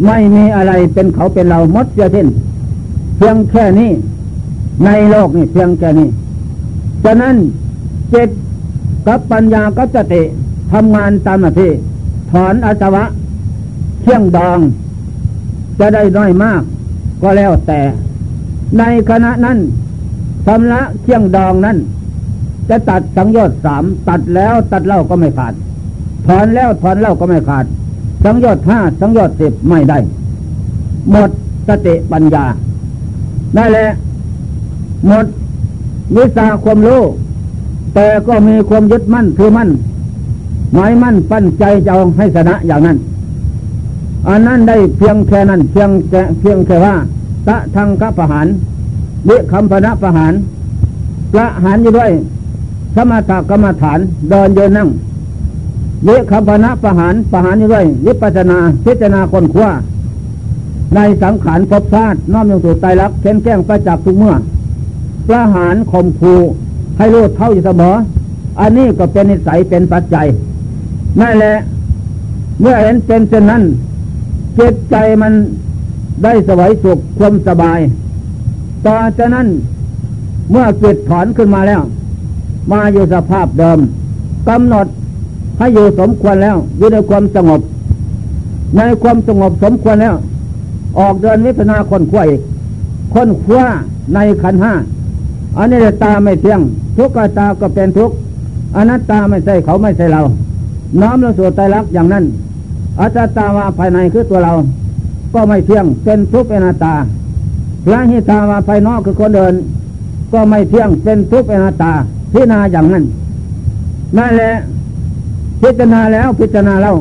[0.05, 2.27] ไม่มีอะไรเป็นเขาเป็นเราหมดเสียสิ้น
[3.17, 3.91] เพียงแค่นี้
[4.85, 6.07] ในโลกนี่เพียงแค่นี้
[7.03, 7.35] ฉะนั้น
[8.13, 8.29] จิต
[9.07, 10.23] กับปัญญากับสติ
[10.71, 11.71] ทำงานตามหน้าที่
[12.31, 13.03] ถอนอาสวะ
[14.01, 14.59] เที่ยงดอง
[15.79, 16.61] จะได้น้อยมาก
[17.21, 17.79] ก็แล้วแต่
[18.79, 19.57] ในขณะนั้น
[20.47, 21.77] ทำละเที่ยงดองนั้น
[22.69, 25.53] จะตัดสังโยชน์สามตัดแล้วตัดเล่าก็ไม่ขาด
[26.27, 27.65] ถอนแล้วถอนเล่าก็ไม่ขาด
[28.23, 29.97] สังยชน์ห้าสังยชน์สิบไม่ได้
[31.12, 31.29] หมด
[31.67, 32.45] สติปัญญา
[33.55, 33.88] ได้แหละ
[35.07, 35.25] หมด
[36.15, 37.01] วิชาความรู้
[37.95, 39.69] แต่ก็มีความยึดมั่นถือมั่น
[40.73, 42.97] หมายมั่นปั้นใจจะเอาให้ชนะอย่างนั้น
[44.27, 46.95] อันนั้นได้เพียงแค่นั้นเพียงแค่เพียงแค่ว่า
[47.47, 48.47] ตะทังกะประหาร
[49.29, 50.34] วิคำพนะประหาร
[51.34, 52.12] ประหารอยู่ด้วย
[52.95, 54.89] สมถกรรมฐานเดินเดินนั่ง
[56.07, 59.71] วิคำพนะประหารประหารยู่ด้วยวิปัสนาพิจารณาคนขว้า
[60.95, 64.35] ในสังขารภพชาติน้อมลงสู่ไตรลักษณ์เช่นแก้งประจักษ์ทุกเมื่อ
[65.27, 66.33] ประหารข่มคู
[66.97, 67.95] ให้รู้เท่าอยู่เสมอ
[68.59, 70.27] อันนี้ก็เป็นนิสัยเป็นปัจจัย
[71.21, 71.55] นั่นแหละ
[72.61, 73.63] เมื่อเห็นเป็นเช่นนั้น
[74.55, 75.33] เจิตใจมัน
[76.23, 77.79] ได้สวยสุขความสบาย
[78.85, 79.47] ต่อจากนั้น
[80.51, 81.81] เมื่อจิตถอนขึ้นมาแล้ว
[82.71, 83.79] มาอยู่สภาพเดิม
[84.49, 84.87] กำหนด
[85.62, 87.62] ให้อยู่สมควรแล้วอยู่ในความสงบ
[88.78, 90.15] ในความสงบสมควรแล้ว
[91.00, 92.41] ออกเดินวิพนาคนขวาอีก
[93.13, 93.65] คนขว้า
[94.13, 94.74] ในขันห้า
[95.58, 96.62] อันนี้ตาไม่เที่ยง
[96.97, 98.12] ทุกขตาก็เป็นทุก
[98.76, 100.21] อนัตตาไม่ใช่เขาไม่ใช่เรา
[101.02, 102.24] น้อมลงสู่ใจรักอย่างนั้น
[103.00, 104.54] อัตตาวาภายในคือตัวเรา
[105.34, 106.93] ก็ไม่เที่ยงเป็นทุกข์เป็นอนัตตา
[107.86, 109.54] พระหิตาวาภายนอกคือคนเดิน
[110.34, 111.91] ก็ไม่เที่ยงเป็นทุกข์เป็นอนัตตา
[112.34, 113.04] พิจารณาอย่างนั้น
[114.17, 114.52] นั่นแหละ
[115.62, 116.95] พิจารณาแล้วพิจารณาแล้ว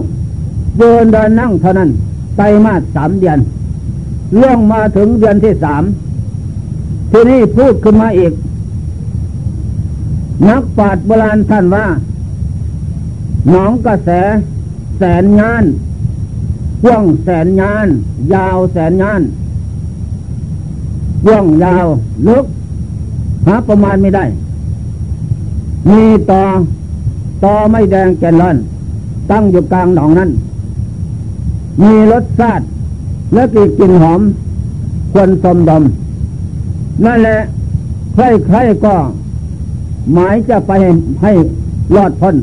[0.79, 1.91] เดินเดินนั่งเท่านั้น
[2.37, 3.39] ไตรมาสสามเดือน
[4.41, 5.83] ล่วงมาถึงเดือนที่สาม
[7.11, 8.33] ทีนี้พูดขึ้นมาอีก
[10.49, 11.87] นักปราชญ์โบราณท่านว่า
[13.51, 14.11] หนองกระแส
[14.99, 15.65] แสนงาน
[16.85, 17.87] กว้างแสนงาน
[18.35, 19.21] ยาวแสนงาน
[21.25, 21.87] กว้างยาว
[22.27, 22.47] ลึก
[23.47, 24.25] หาประมาณไม่ได้
[25.91, 26.43] มีต่อ
[27.45, 28.57] ต่อไม่แดงแก่นร้อน
[29.31, 30.31] ตั้งอยู่กลางหนองนั้น
[31.83, 32.65] มีรสชาติ
[33.35, 34.21] และกลิ่นหอม
[35.13, 35.83] ควรสมดม
[37.05, 37.39] นั่นแหละ
[38.15, 38.95] ใครๆก็
[40.13, 40.73] หมายจะไป
[41.23, 41.33] ให้
[41.97, 42.37] รอดพ้น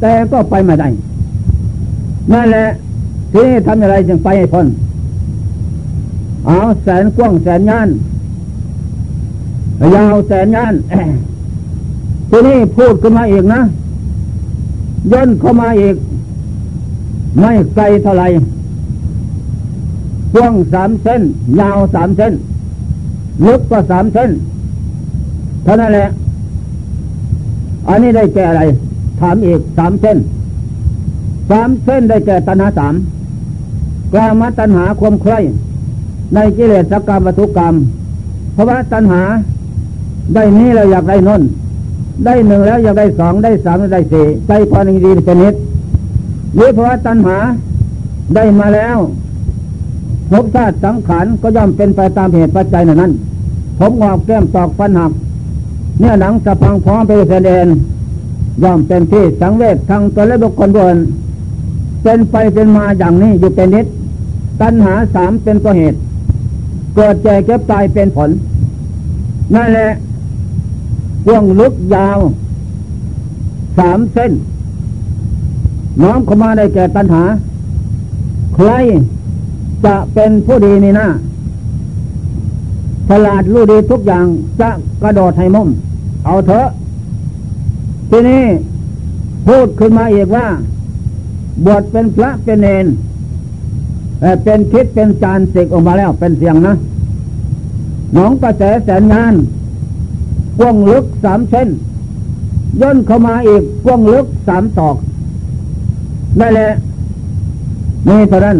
[0.00, 0.88] แต่ก็ไปไม่ได้
[2.32, 2.66] นั่นแหละ
[3.32, 4.66] ที่ทำอะไรจึงไปให้พ้น
[6.46, 7.88] เอาแสนกว้างแสนงาน
[9.94, 10.74] ยาวแสนงาน
[12.30, 13.60] ทีนี้พูดขึ้นมาอีกนะ
[15.12, 15.96] ย่นเข้ามาอีก
[17.40, 18.28] ไม่ไกลเท่าไหร่
[20.34, 21.22] กว้างสามเส้น
[21.60, 22.32] ยาวสามเส้น
[23.46, 24.30] ลึกก็สามเส้น
[25.64, 26.08] เท่านั้นแหละ
[27.88, 28.62] อันนี้ได้แก่อะไร
[29.20, 30.18] ถามอีกสามเส้น
[31.50, 32.94] สามเส้นได้แก่ตัณหาสาม
[34.12, 35.38] กลามตัณหาความใคร่
[36.34, 37.74] ในกิเลสกรรมวัตถุกรรม
[38.52, 39.22] เพราะว่าตัณหา
[40.34, 41.42] ได้นี้เราอยากได้นน
[42.24, 45.54] ได้หนึ่งแล้วอยากได้สองได้สามได้สี่ใจพอหนึ่งดีเป็นนิด
[46.54, 47.38] หรือเพราะว่าตัณหา
[48.34, 48.96] ได้มาแล้ว
[50.30, 53.12] ภพชาติสังขารก็ย่อมเป็นไปตามเหตุปัจจัยนั้น
[53.78, 55.12] ผมงอกแก้มตอกฟันหัก
[56.00, 57.64] เนี่ยหนังสะพังพร้อมไปแสดง
[58.62, 60.96] ย่อมเป็นที่สังเวชทางตัวและบุคคลบน
[62.02, 63.86] เป็นไปเป็นมาอย่างนี้อยู่เป็นนิด
[64.60, 65.98] ตัณหาสามเป็นตัวเหตุ
[66.94, 68.30] เกิดแก่เก็บตายเป็นผล
[69.54, 69.88] นั่นแหละ
[71.28, 72.18] วงลึกยาว
[73.78, 74.32] สามเส้น
[76.02, 77.22] น้อมเข้ามาได้แก่ตัณหา
[78.54, 78.70] ใคร
[79.84, 81.08] จะเป็นผู้ดีในหน้า
[83.08, 84.26] ฉลาดรู้ดีทุกอย่าง
[84.60, 84.70] จะ
[85.02, 85.68] กระโดดให้มุม
[86.24, 86.68] เอาเถอะ
[88.10, 88.44] ทีนี้
[89.46, 90.46] พูดขึ้นมาอีกว่า
[91.64, 92.86] บวชเป็นพระเป็นเนน
[94.44, 96.74] เป็นคิดเป็นจานสิกออกมาแล้วเป็นเสียงนะ
[98.12, 99.34] หนองกระแสแสนงาน
[100.58, 101.68] กว้างลึกสามเส้น
[102.80, 104.96] ย่นเข้ามาอีกกว้างลึกสามตอก
[106.40, 106.70] นั่นแหละ
[108.08, 108.58] นี่เท่านั้น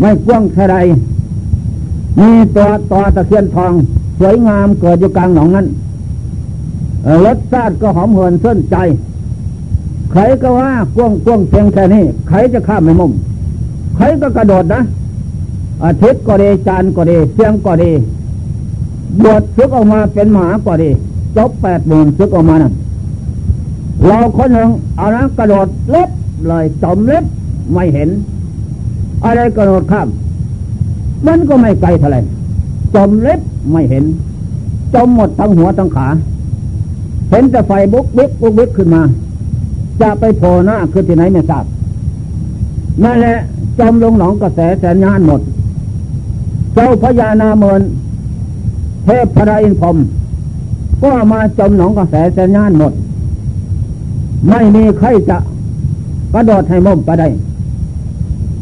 [0.00, 0.76] ไม่กว้างแค่ใด
[2.18, 3.72] มีตัวต่อตะเคียนทอง
[4.18, 5.66] สวยงามเกิดอยู่กลางหนองนั้น
[7.24, 8.76] รสชาติก็หอมเหวนเส้นใจ
[10.10, 13.12] ใครก็ว่ากว้างกว้างเพียงแค่นี้ ใครจะข้ามไม่มุม
[13.96, 14.80] ใครก็กระโดดนะ
[15.84, 17.90] อาทิตย์ก็ดีจานก็ดีเสียงก็ดี
[19.22, 20.90] บวชซึกออกมาเป็นหมากว่าดี
[21.36, 22.72] จบแปดหมื่นซึกออกมานะ
[24.06, 26.10] เราคนหนึ่งเอานะกระโดดเล็บ
[26.46, 27.24] เลยจมเล็บ
[27.72, 28.08] ไม่เห็น
[29.24, 30.08] อะไรกระโดดข้าม
[31.26, 32.18] มันก็ไม่ไกลเท่าไร
[32.94, 33.40] จมเล็บ
[33.72, 34.04] ไม่เห็น
[34.94, 36.08] จมหมดทั้งหัวทั้งขา
[37.30, 39.02] เห็นแต่ไฟบุกบิกบุกบิกขึ้นมา
[40.00, 41.64] จะไปโผล่หน้าคือที่ไหนไม่ทราบ
[43.04, 43.36] นั่นแหละ
[43.78, 45.40] จมลงหนองกระแสแสนยานหมด
[46.74, 47.80] เจ้าพญานาเมิน
[49.08, 49.96] ทพพระอินทร์พรม
[51.02, 52.92] ก็มาจมหนองกระแสแสนยานหมด
[54.48, 55.38] ไม่มีใครจะ
[56.34, 57.28] กระโดดให้มุมไปได้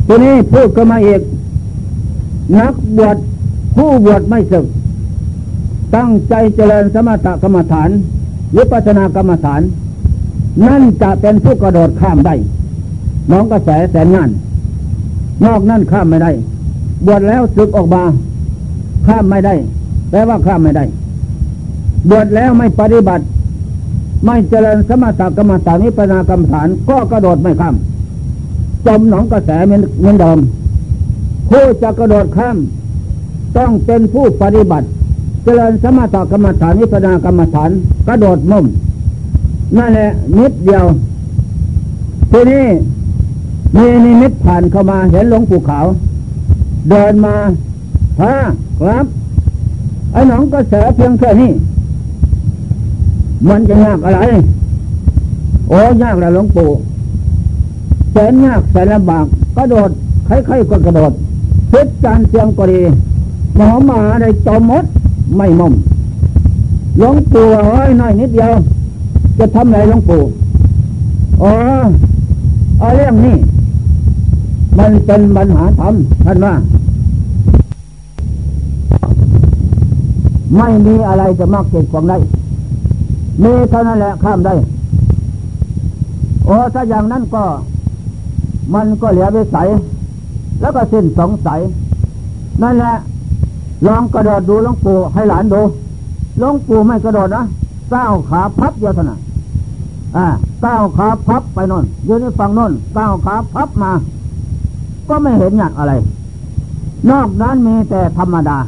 [0.07, 1.21] ทีนี้พูดก็มาอีก
[2.61, 3.17] นักบวช
[3.77, 4.67] ผู้บวชไม่สึก
[5.95, 7.91] ตั้งใจเจริญสมถกรรมฐาน
[8.53, 9.61] หรือปัจนากรรมฐาน
[10.67, 12.35] นั่นจะเป็นผู้กระโดดข้ามได้
[13.31, 14.31] น้องกระแสแสนงาน
[15.45, 16.31] นอกนั่นข้ามไม่ได้
[17.07, 18.03] บวชแล้วสึกออกมา
[19.07, 19.55] ข้ามไม่ได้
[20.11, 20.85] แปลว่าข้ามไม่ได้
[22.11, 23.25] บวชแล้วไม่ปฏิบัติ
[24.25, 27.75] ไม่เจริญสมถกรรมฐานนิพพานกรรมฐาน ก็กระโดดไม่ข้าม
[28.87, 30.39] จมหนองกระแสเหมือนเหมือนเดิม
[31.51, 32.57] ผู้จะกระโดดข้าม
[33.57, 34.87] ต้องเป็นผู้ปฏิบัติ
[35.45, 37.71] เจริญสมถกรรมฐานนิพพานกรรมฐาน
[38.09, 38.65] กระโดดมุม
[39.77, 40.85] นั่นแหละนิดเดียว
[42.33, 42.65] ทีนี้
[43.77, 45.87] มีนิมิตผ่านเข้ามาเห็นหลวงปู่ขาว
[46.91, 47.37] เดินมา
[48.19, 48.35] พระ
[48.81, 49.07] ครับ
[50.13, 51.51] ไอ้หนองก็เสือเพียงแค่นี้
[53.49, 54.21] มันจะยากอะไร
[55.69, 56.69] โอ้ยากแล้วหลวงปู่
[58.13, 59.25] แสนยากแสนลำบาก
[59.57, 59.91] กระโดด
[60.27, 61.13] ใครๆก็กระโดด
[61.69, 62.81] เพิษจานเสียงก็ดี
[63.57, 64.85] หมอมาได้จมมด
[65.37, 65.73] ไม่มม
[66.99, 68.53] หลวงปู่เอ้ยน้อยนิดเดียว
[69.39, 70.23] จะทำไรหลวงปู่
[71.43, 71.53] อ๋อ
[72.79, 73.37] เอาเรื่องนี้
[74.79, 76.55] มันเป็นปัญหาธรรมท่านว่า
[80.55, 82.19] ไม่มีอะไรจะมากเกิดความได้
[83.43, 84.55] มีเท่านั้นแหละข้ามได้
[86.45, 87.45] โอ้ถ้าอย่างนั้นก็
[88.75, 89.69] มันก็เหลือวิสัย
[90.61, 91.61] แล้วก็สิ้นสงสัย
[92.63, 92.95] นั่นแหละ
[93.87, 95.61] ลองกระโดดดูลงปู่ให้หลานดู
[96.43, 97.43] ลงปู่ไม่กระโดดนะ
[97.91, 99.21] เต้าขาพับเดียวเท่านั้น
[100.17, 100.27] อ่า
[100.63, 103.91] เต้าขาพับไปนนยืนในฝั่งนนเต้าขาพับมา
[105.09, 105.95] ก็ไม่เห็นหยักอะไร
[107.11, 108.59] นอกนั้นมีแต่ธรรมดา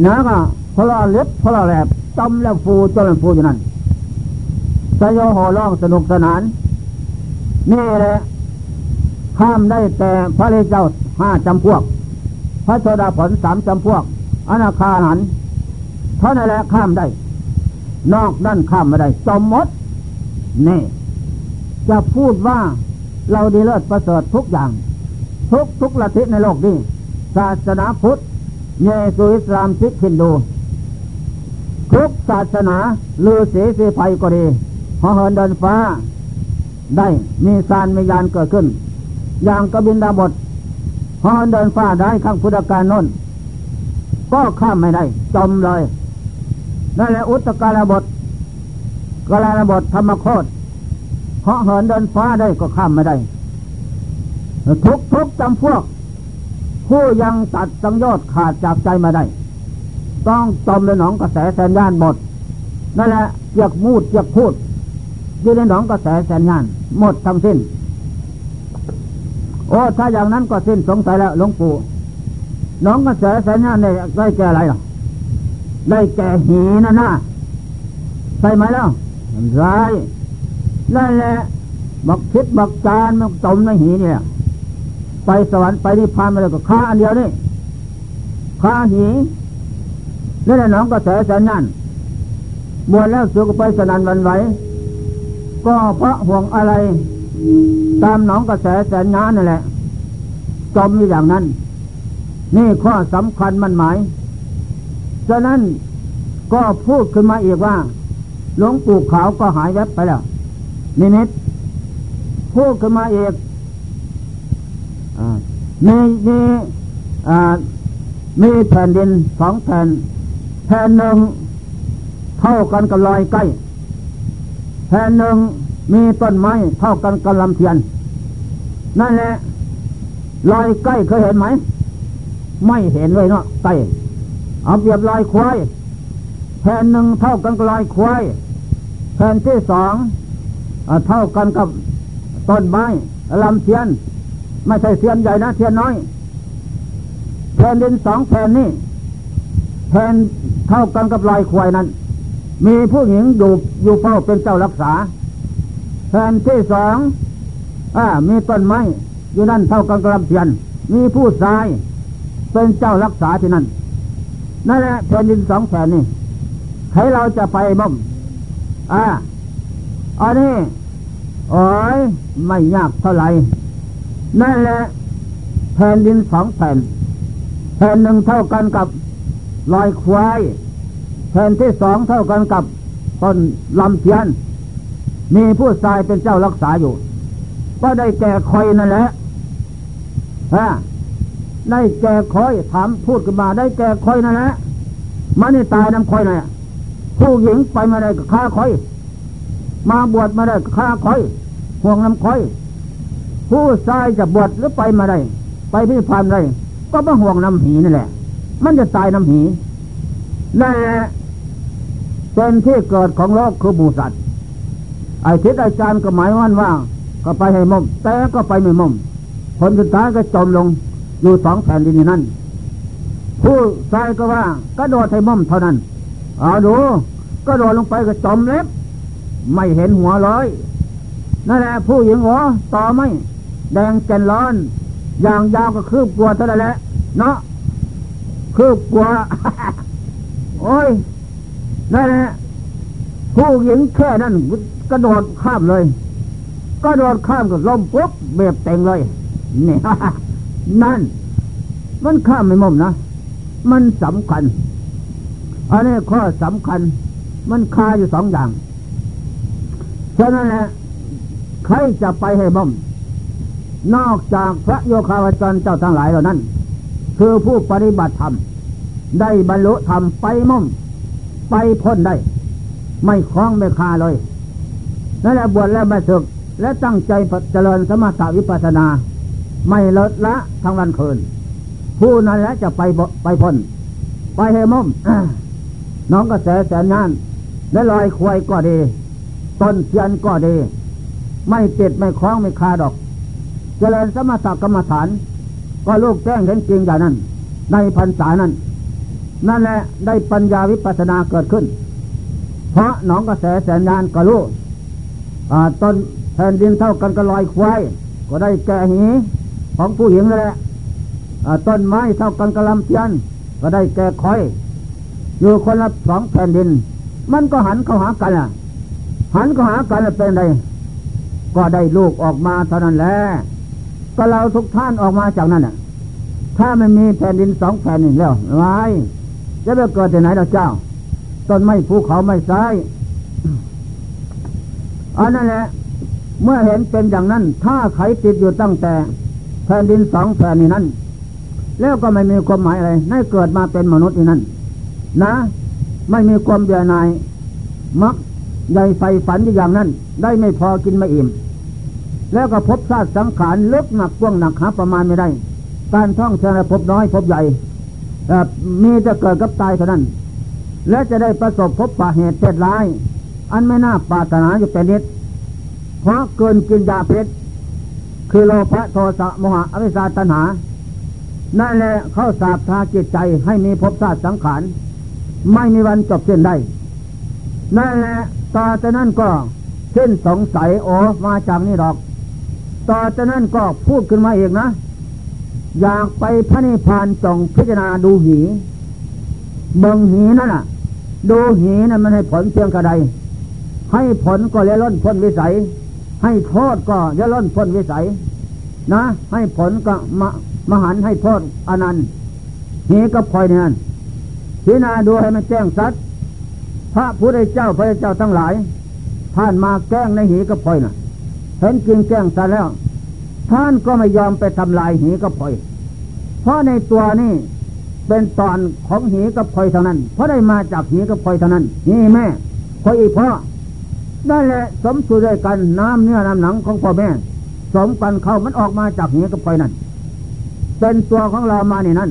[0.00, 0.36] เนื้อก็
[0.76, 1.86] พลอเล็บพลอแหลบ
[2.18, 3.58] จมแล้วฟูจนฟูอยู่นั่น
[5.00, 6.40] สยโหร้องสนุกสนาน
[7.72, 8.16] นี่แหละ
[9.38, 10.84] ข้ามได้แต่พระเลเจ้า
[11.20, 11.82] ห้าจำพวก
[12.66, 14.02] พระโสดาผลสามจำพวก
[14.50, 15.18] อนาคาหัน
[16.18, 17.06] เท่านั้นแหละข้ามได้
[18.14, 19.66] นอกนั่นข้ามไม่ได้จมมด
[20.66, 20.80] นี่
[21.88, 22.58] จะพูดว่า
[23.32, 24.70] เราดีเลิศประเสริฐทุกอย่าง
[25.52, 26.76] ทุกทุกละทิในโลกนี้
[27.36, 28.18] ศาสนาพุทธ
[28.84, 30.30] เยซูอิสลามซิกฮินดู
[31.92, 32.76] ทุกศาสนา
[33.24, 34.44] ลือสีสีไฟก็ดี
[35.02, 35.74] หอเหินเดินฟ้า
[36.96, 37.08] ได้
[37.44, 38.66] มีสารมียานเกิดขึ้น
[39.44, 40.32] อย่างกบินดาบท
[41.24, 43.04] หอเหินเดินฟ้าได้ข้างพุทธการน้น
[44.32, 45.82] ก็ข้ามไม่ได้ จมเลย
[46.98, 48.02] นั่นแหละอุตกาลบท
[49.30, 50.44] กาลบทธรรมโคต
[51.44, 53.16] เหาะเหินเดินฟ้าได้ก็ข้ามไม่ได้
[54.84, 55.82] ทุกทุกจำพวก
[56.88, 59.24] ผู้ยังตัดสังโยชน์ขาดจากใจมาได้
[60.28, 62.14] ต้องจมในหนองกระแสแสนย่านหมด
[62.98, 64.52] นั่นแหละเจียกมูดเจียกพูด
[65.42, 66.64] อยู่ในหนองกระแสแสนย่าน
[66.98, 67.56] หมดทั้งสิ้น
[69.70, 71.72] โอ้ถ้าอย่างนั้นก็สิ้นสงสัยแล้วหลวงปู่
[72.82, 74.78] หนองกระแสแสนย่านได้ได้แก่อะไรหรอ
[75.90, 77.10] ได้แก่หีนั่นนะ
[78.40, 78.88] ใช่ไหมแล้ว
[79.56, 79.78] ใช่
[80.96, 81.34] นั่นแหละ
[82.08, 84.20] บักคิดบักจานบักจมในหีเนี่ย
[85.26, 87.28] ไปสวรรค์ไปนิพพานไปเลยก็ฆ่าอันเดียวนี่
[88.62, 89.06] ฆ่าหี
[90.46, 91.64] นั่นแหละน้องก็แสแสนนั่น
[92.92, 94.30] บวชแล้วสุกไปสนันวันไหว
[95.66, 96.72] ก็เพราะห่วงอะไร
[98.02, 99.60] ตามน้องกระแสแสนงานนั่นแหละ
[100.76, 101.44] จมอยู่อย่างนั้น
[102.56, 103.96] นี่ข้อสำคัญมันหมาย
[105.28, 105.60] ฉะนั้น
[106.52, 107.76] ก็พูดขึ้นมาอีกว่า
[108.58, 110.20] หลวงปู่ขาวก็หายแวบไปแล้ว
[111.00, 111.28] นิมิต
[112.54, 113.32] พูดขึ้นมาอีก
[115.84, 116.38] มีมี
[118.42, 119.10] มีแผ่นดิน
[119.40, 119.88] สองแผ่น
[120.66, 121.16] แผ่นหนึ่ง
[122.40, 123.42] เท่ากันกับลอยใกล้
[124.88, 125.36] แผ่นหนึ่ง
[125.92, 127.76] มีต้นไม้เท่ากันกับลำเทียน
[129.00, 129.32] นั่นแหละ
[130.52, 131.46] ลอยใกล้เคยเห็นไหม
[132.66, 133.74] ไม่เห็นเลยเนาะใกล้
[134.64, 135.56] เอาเปรียบลอยควาย
[136.62, 138.22] แผ่นหนึ่งเท่ากันกับลอยควาย
[139.16, 139.94] แผ่นที่สอง
[141.08, 141.68] เท่ากันกับ
[142.48, 142.84] ต้นไม้
[143.42, 143.86] ลำเทียน
[144.66, 145.94] ไม่ใช่เทียนใหญ่นะเทียนน้อย
[147.56, 148.68] แผ่นดินสองแผ่นนี้
[149.90, 150.14] แผ่น
[150.68, 151.86] เท่ากันกับลอยควายนั้น
[152.66, 153.50] มีผู้หญิงอยู่
[153.82, 154.92] อยู่เฝ้าเป็นเจ้ารักษา
[156.10, 156.96] แผ่นที่สอง
[157.96, 158.80] อ่ามีต้นไม้
[159.34, 160.46] อยู่นั่นเท่ากันกับลำเทียน
[160.92, 161.66] มีผู้ชาย
[162.52, 163.64] เป็นเจ้ารักษาที่นั่น
[164.68, 166.02] นั่นแหละแผ่นดินสองแผ่นนี้
[166.92, 167.92] ใครเราจะไปมั่ม
[168.92, 169.04] อ่า
[170.20, 170.54] อันนี้
[171.50, 171.64] โอ้
[171.96, 171.98] ย
[172.46, 173.28] ไม่ยากเท่าไหร่
[174.40, 174.80] นั่นแหละ
[175.74, 176.76] แผ่นดินสองแผ่น
[177.76, 178.88] แผ่นหนึ่งเท่ากันกับ
[179.72, 180.40] ลอยควาย
[181.30, 182.64] แผ่นที่สองเท่ากันกับ
[183.22, 183.36] ต้น
[183.80, 184.26] ลำเทียน
[185.34, 186.92] มีผู้ชายเป็นเจ้ารักษาอยู่
[187.82, 189.06] ก็ได้แก่คอยนั่นแหละ
[190.54, 190.68] ฮะ
[191.70, 194.50] ได้แก่คอยถามพูดกันมาได้แก่คอยนั่นแหละ
[195.40, 196.38] มันนี่ตายน้ำคอยนั่น
[197.20, 198.70] ผู้หญิงไปมาได้กับข้าคอย
[199.90, 201.20] มาบวชมาได้ฆ่าคอย
[201.82, 202.40] ห่วงน้ำคอย
[203.50, 205.18] ผู้ชายจะบวชหรือไปมาได้
[205.70, 206.40] ไปพิพานได้
[206.92, 208.08] ก็มาห่วงน้ำหีนี่แหละ
[208.64, 209.40] มันจะตายน้ำหี
[210.60, 210.98] นั่นแหละ
[212.34, 214.18] เป็นที่เกิดของโลกคือบูสัตว์
[215.22, 216.70] ไอ้ทิศอาจารย์ก็หมายว่าว่า
[217.24, 218.92] ก็ไปให้มุมแต่ก็ไปไม่มุม
[219.58, 220.66] ผลสุดท้ายก็จมลง
[221.22, 222.22] อยู่สองแผ่นดินนั่น
[223.42, 223.58] ผู้
[223.92, 224.42] ชายก็ว่า
[224.78, 225.76] ก็โดดให้มุมเท่านั้น
[226.40, 226.74] เอาดู
[227.46, 228.66] ก็โดดลงไปก็จมเล็บ
[229.54, 230.46] ไม่เห็นหัวเลย
[231.48, 232.38] นั่นแหละผู้หญิงหัว
[232.74, 233.06] ต่อไม่
[233.74, 234.54] แดงแก่นร้อน
[235.22, 236.74] อย่างยาวก็คืบกลัวเท่านั้นแหละ
[237.18, 237.36] เนาะ
[238.56, 239.06] คืบกลัว
[240.62, 240.88] โอ้ย
[241.94, 242.26] นั่นแหละ
[243.36, 244.34] ผู้หญิงแค่นั้น
[244.90, 245.82] กระโดดข้ามเลย
[246.84, 249.00] ก็โดดข้ามกับลมปุ๊บเบบเต็งเลย
[249.66, 249.76] นี่
[250.82, 251.00] นั่น
[252.04, 252.90] มันข้ามไม่มุมนะ
[253.70, 254.42] มันสำคัญ
[255.70, 256.80] อันนี้ข้อสำคัญ
[257.50, 258.48] มันคาอยู่สองอย่าง
[260.18, 260.64] ฉะนั้นแหละ
[261.66, 262.70] ใครจะไปให้บ่ม
[263.94, 266.38] นอกจากพระโยคาวจรเจ้าทั้งหลายเหล่านั้น
[267.18, 268.34] คือผู้ปฏิบัติธรรม
[269.20, 270.64] ได้บรรลุธรรมไปม่ม
[271.50, 272.14] ไปพ้นได้
[273.04, 274.14] ไม่คล้องไม่คาเลย
[275.24, 276.22] นั่นแหละบวชแล้วม่ศึก
[276.60, 277.12] และตั้งใจ
[277.52, 278.86] เจริญสมถาวิปัสนา
[279.70, 281.16] ไม่ลดละทั้งวันคืน
[282.00, 282.82] ผู้นั้นและจะไป
[283.24, 283.56] ไปพ้น
[284.36, 284.86] ไปให้ม่ม
[286.12, 287.08] น้องกระแสแสนงาน
[287.72, 288.76] และลอยควายก็ดี
[289.60, 290.54] ต้นเทียนก็ดี
[291.50, 292.94] ไม่ติดไม่คล้องไม่คาดอก
[293.78, 295.08] เจริญสมถกรรมฐาน
[295.86, 297.14] ก็ลูกแจ้งเห็นจริงอย่างนั้น
[297.72, 298.52] ในพรรษานั้น
[299.48, 301.64] นั่นแหละได้ปัญญาวิปัสนาเกิดขึ้น
[302.72, 304.40] เพราะหนองกระแสแสนยานก็รู้
[305.82, 305.94] ต้น
[306.34, 307.80] แผ่นดินเท่ากันก็ลอยควาย
[308.28, 309.02] ก็ได้แก่หี
[309.76, 310.54] ของผู้หญิงนั่นแหละ
[311.66, 313.10] ต้นไม้เท่ากันกระลำเทียน
[313.60, 314.40] ก็ได้แก่คอย
[315.40, 316.68] อยู่คนละสองแผ่นดิน
[317.32, 318.48] มันก็หันเข้าหากันอะ
[319.36, 320.42] หันเข้าหากันเป็นไง
[321.56, 323.16] ก็ได้ลูกออกมาเท่านั้นแหละ
[324.16, 325.74] ก็เราทุกท่านออกมาจากนั้นอะ
[326.58, 328.64] ถ้าไม่มีแผ่นดินสองแผ่นดินแล้วไง
[329.64, 330.68] จะไปเกิดที่ไหนเราเจ้า
[331.48, 332.64] ต้นไม้ภูเขาไม่ใช่
[335.18, 335.64] อันนั้นแหละ
[336.42, 338.92] เมื่อเห็นเป็นอย่างนั้น ถ้าใครติดอยู่ตั้งแต่
[339.66, 340.84] แผ่นดินสองแผ่นนี้นั้น
[341.80, 344.40] แล้วก็ไม่มีความหมายอะไรให้เกิดมาเป็นมนุษย์นี่นั่น
[345.22, 345.34] นะ
[346.10, 347.08] ไม่มีความเบื่อหน่าย
[348.02, 348.14] มัก
[348.72, 349.88] ใหญ่ไฟฝันอย่างนั้น
[350.22, 351.26] ได้ไม่พอกินไม่อิ่ม
[352.32, 355.28] แล้วก็พบชาติสังขารลึกหนักกว้างหนักหาประมาณไม่ได้
[355.94, 357.40] การท่องเที่ยวพบน้อยพบใหญ่
[358.82, 360.02] มีจะเกิดกับตายเท่านั้น
[360.90, 362.84] และจะได้ประสบพบปะเหตุเพศร้าย
[363.52, 365.02] อันไม่น่าปรารถนาจะเป็นนิด
[366.02, 367.30] เพราะเกินกินยาเพชร
[368.30, 370.42] คือโลภะโทสะโมหะอวิชชาตัณหา
[371.58, 374.62] นั่นแหละเข้าสาบทาจิตใจให้มีภพชาติสังขาร
[375.54, 376.54] ไม่มีวันจบสิ้นได้
[377.76, 378.16] นั่นแหละ
[378.56, 379.28] ต่อจากนั้นก็
[379.92, 380.88] เส้นสงสัยโอ
[381.24, 381.96] มาจากนี่หรอก
[382.90, 384.68] ต่อจากนั้นก็พูดขึ้นมาเองนะ
[385.80, 388.38] อยากไปพระนิพพานจงพิจารณาดูหี
[389.80, 390.64] เบิงหีนั่นน่ะ
[391.30, 392.92] ดูหีนั่นมันให้ผลเพียงกระได
[393.92, 395.52] ให้ผลก็เลี้ยล้นพ้นวิสัย
[396.22, 398.04] ให้โทษก็เลี้ยล้นพ้นวิสัย
[398.92, 400.22] นะ ให้ผลก็ม
[400.70, 402.04] มหันให้โทษอนันต์
[402.90, 403.72] หีก็พลอยเนี่ย
[404.64, 405.98] พิจารณาดูให้มันแจ้งสัตว์
[406.94, 408.52] พระพุทธเจ้าพระเจ้าทั้งหลาย
[409.36, 410.92] ท่านมาแกล้งในหีก็พลอยน่ะ
[411.60, 412.66] เห็นจริงแจ้งสัตว์แล้ว
[413.50, 415.52] ท่านก็ไม่ยอมไปทำลายหีก็พลอย
[416.42, 417.32] เพราะในตัวนี่
[418.08, 422.26] เป็นตอนของหีกับพลอยเท่านั้น เพราะได้มาจากหีกับพลอยเท่านั้น นี่แม่
[422.84, 423.28] พลอยอีพ่อ
[424.28, 427.08] ได้แหละสมสู่ด้วยกันน้ำเนื้อน้ำหนังของพ่อแม่
[427.74, 429.72] สมกันเข้ามันออกมาจากหีกับพลอยนั่น
[430.80, 432.10] เป็นตัวของเรามาในนั้น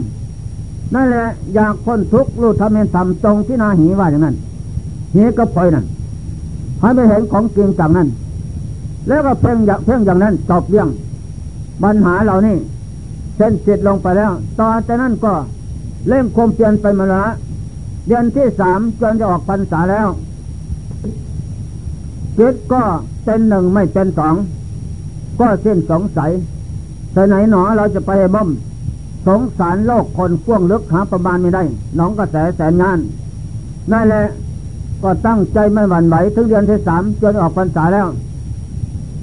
[0.96, 1.26] นั่นแหละ
[1.56, 4.36] อยากพ้นทุกข์รู้ทำเป็นทำตรงที่นาหีว่าอย่างนั้น
[5.14, 5.86] หีก็พลอยนั่น
[6.80, 8.08] ให้ไปเห็นของจริงจากนั้น
[9.08, 10.90] แล้วก็เพ่งอย่างเพ่งอย่างนั้นจบเรื่อง
[11.84, 12.58] ปัญหาเหล่านี้
[13.36, 15.34] เส้นจิตลงไปแล้ว ต่อจากนั้นก็
[16.08, 17.24] เล่มคมเปลี่ยนไปมาละ
[18.08, 20.08] เดือนที่สามจนจะออกพรรษาแล้ว
[22.40, 22.82] จิตก็
[23.26, 24.36] เป็นหนึ่งไม่เป็นสอง
[25.40, 26.32] ก็เส้นสงสัย
[27.14, 28.50] แต่ไหนหนอเราจะไปบ่ม
[29.28, 31.64] สงสารโลกคนพ่วงลึกหาประมาณไม่ได้
[32.00, 33.00] น้องกระแสแสนงาน
[33.92, 34.26] นั่นแหละ
[35.04, 38.08] ก็ตั้งใจไม่หวั่นไหวถึงเดือนที่สามจนออกพรรษาแล้ว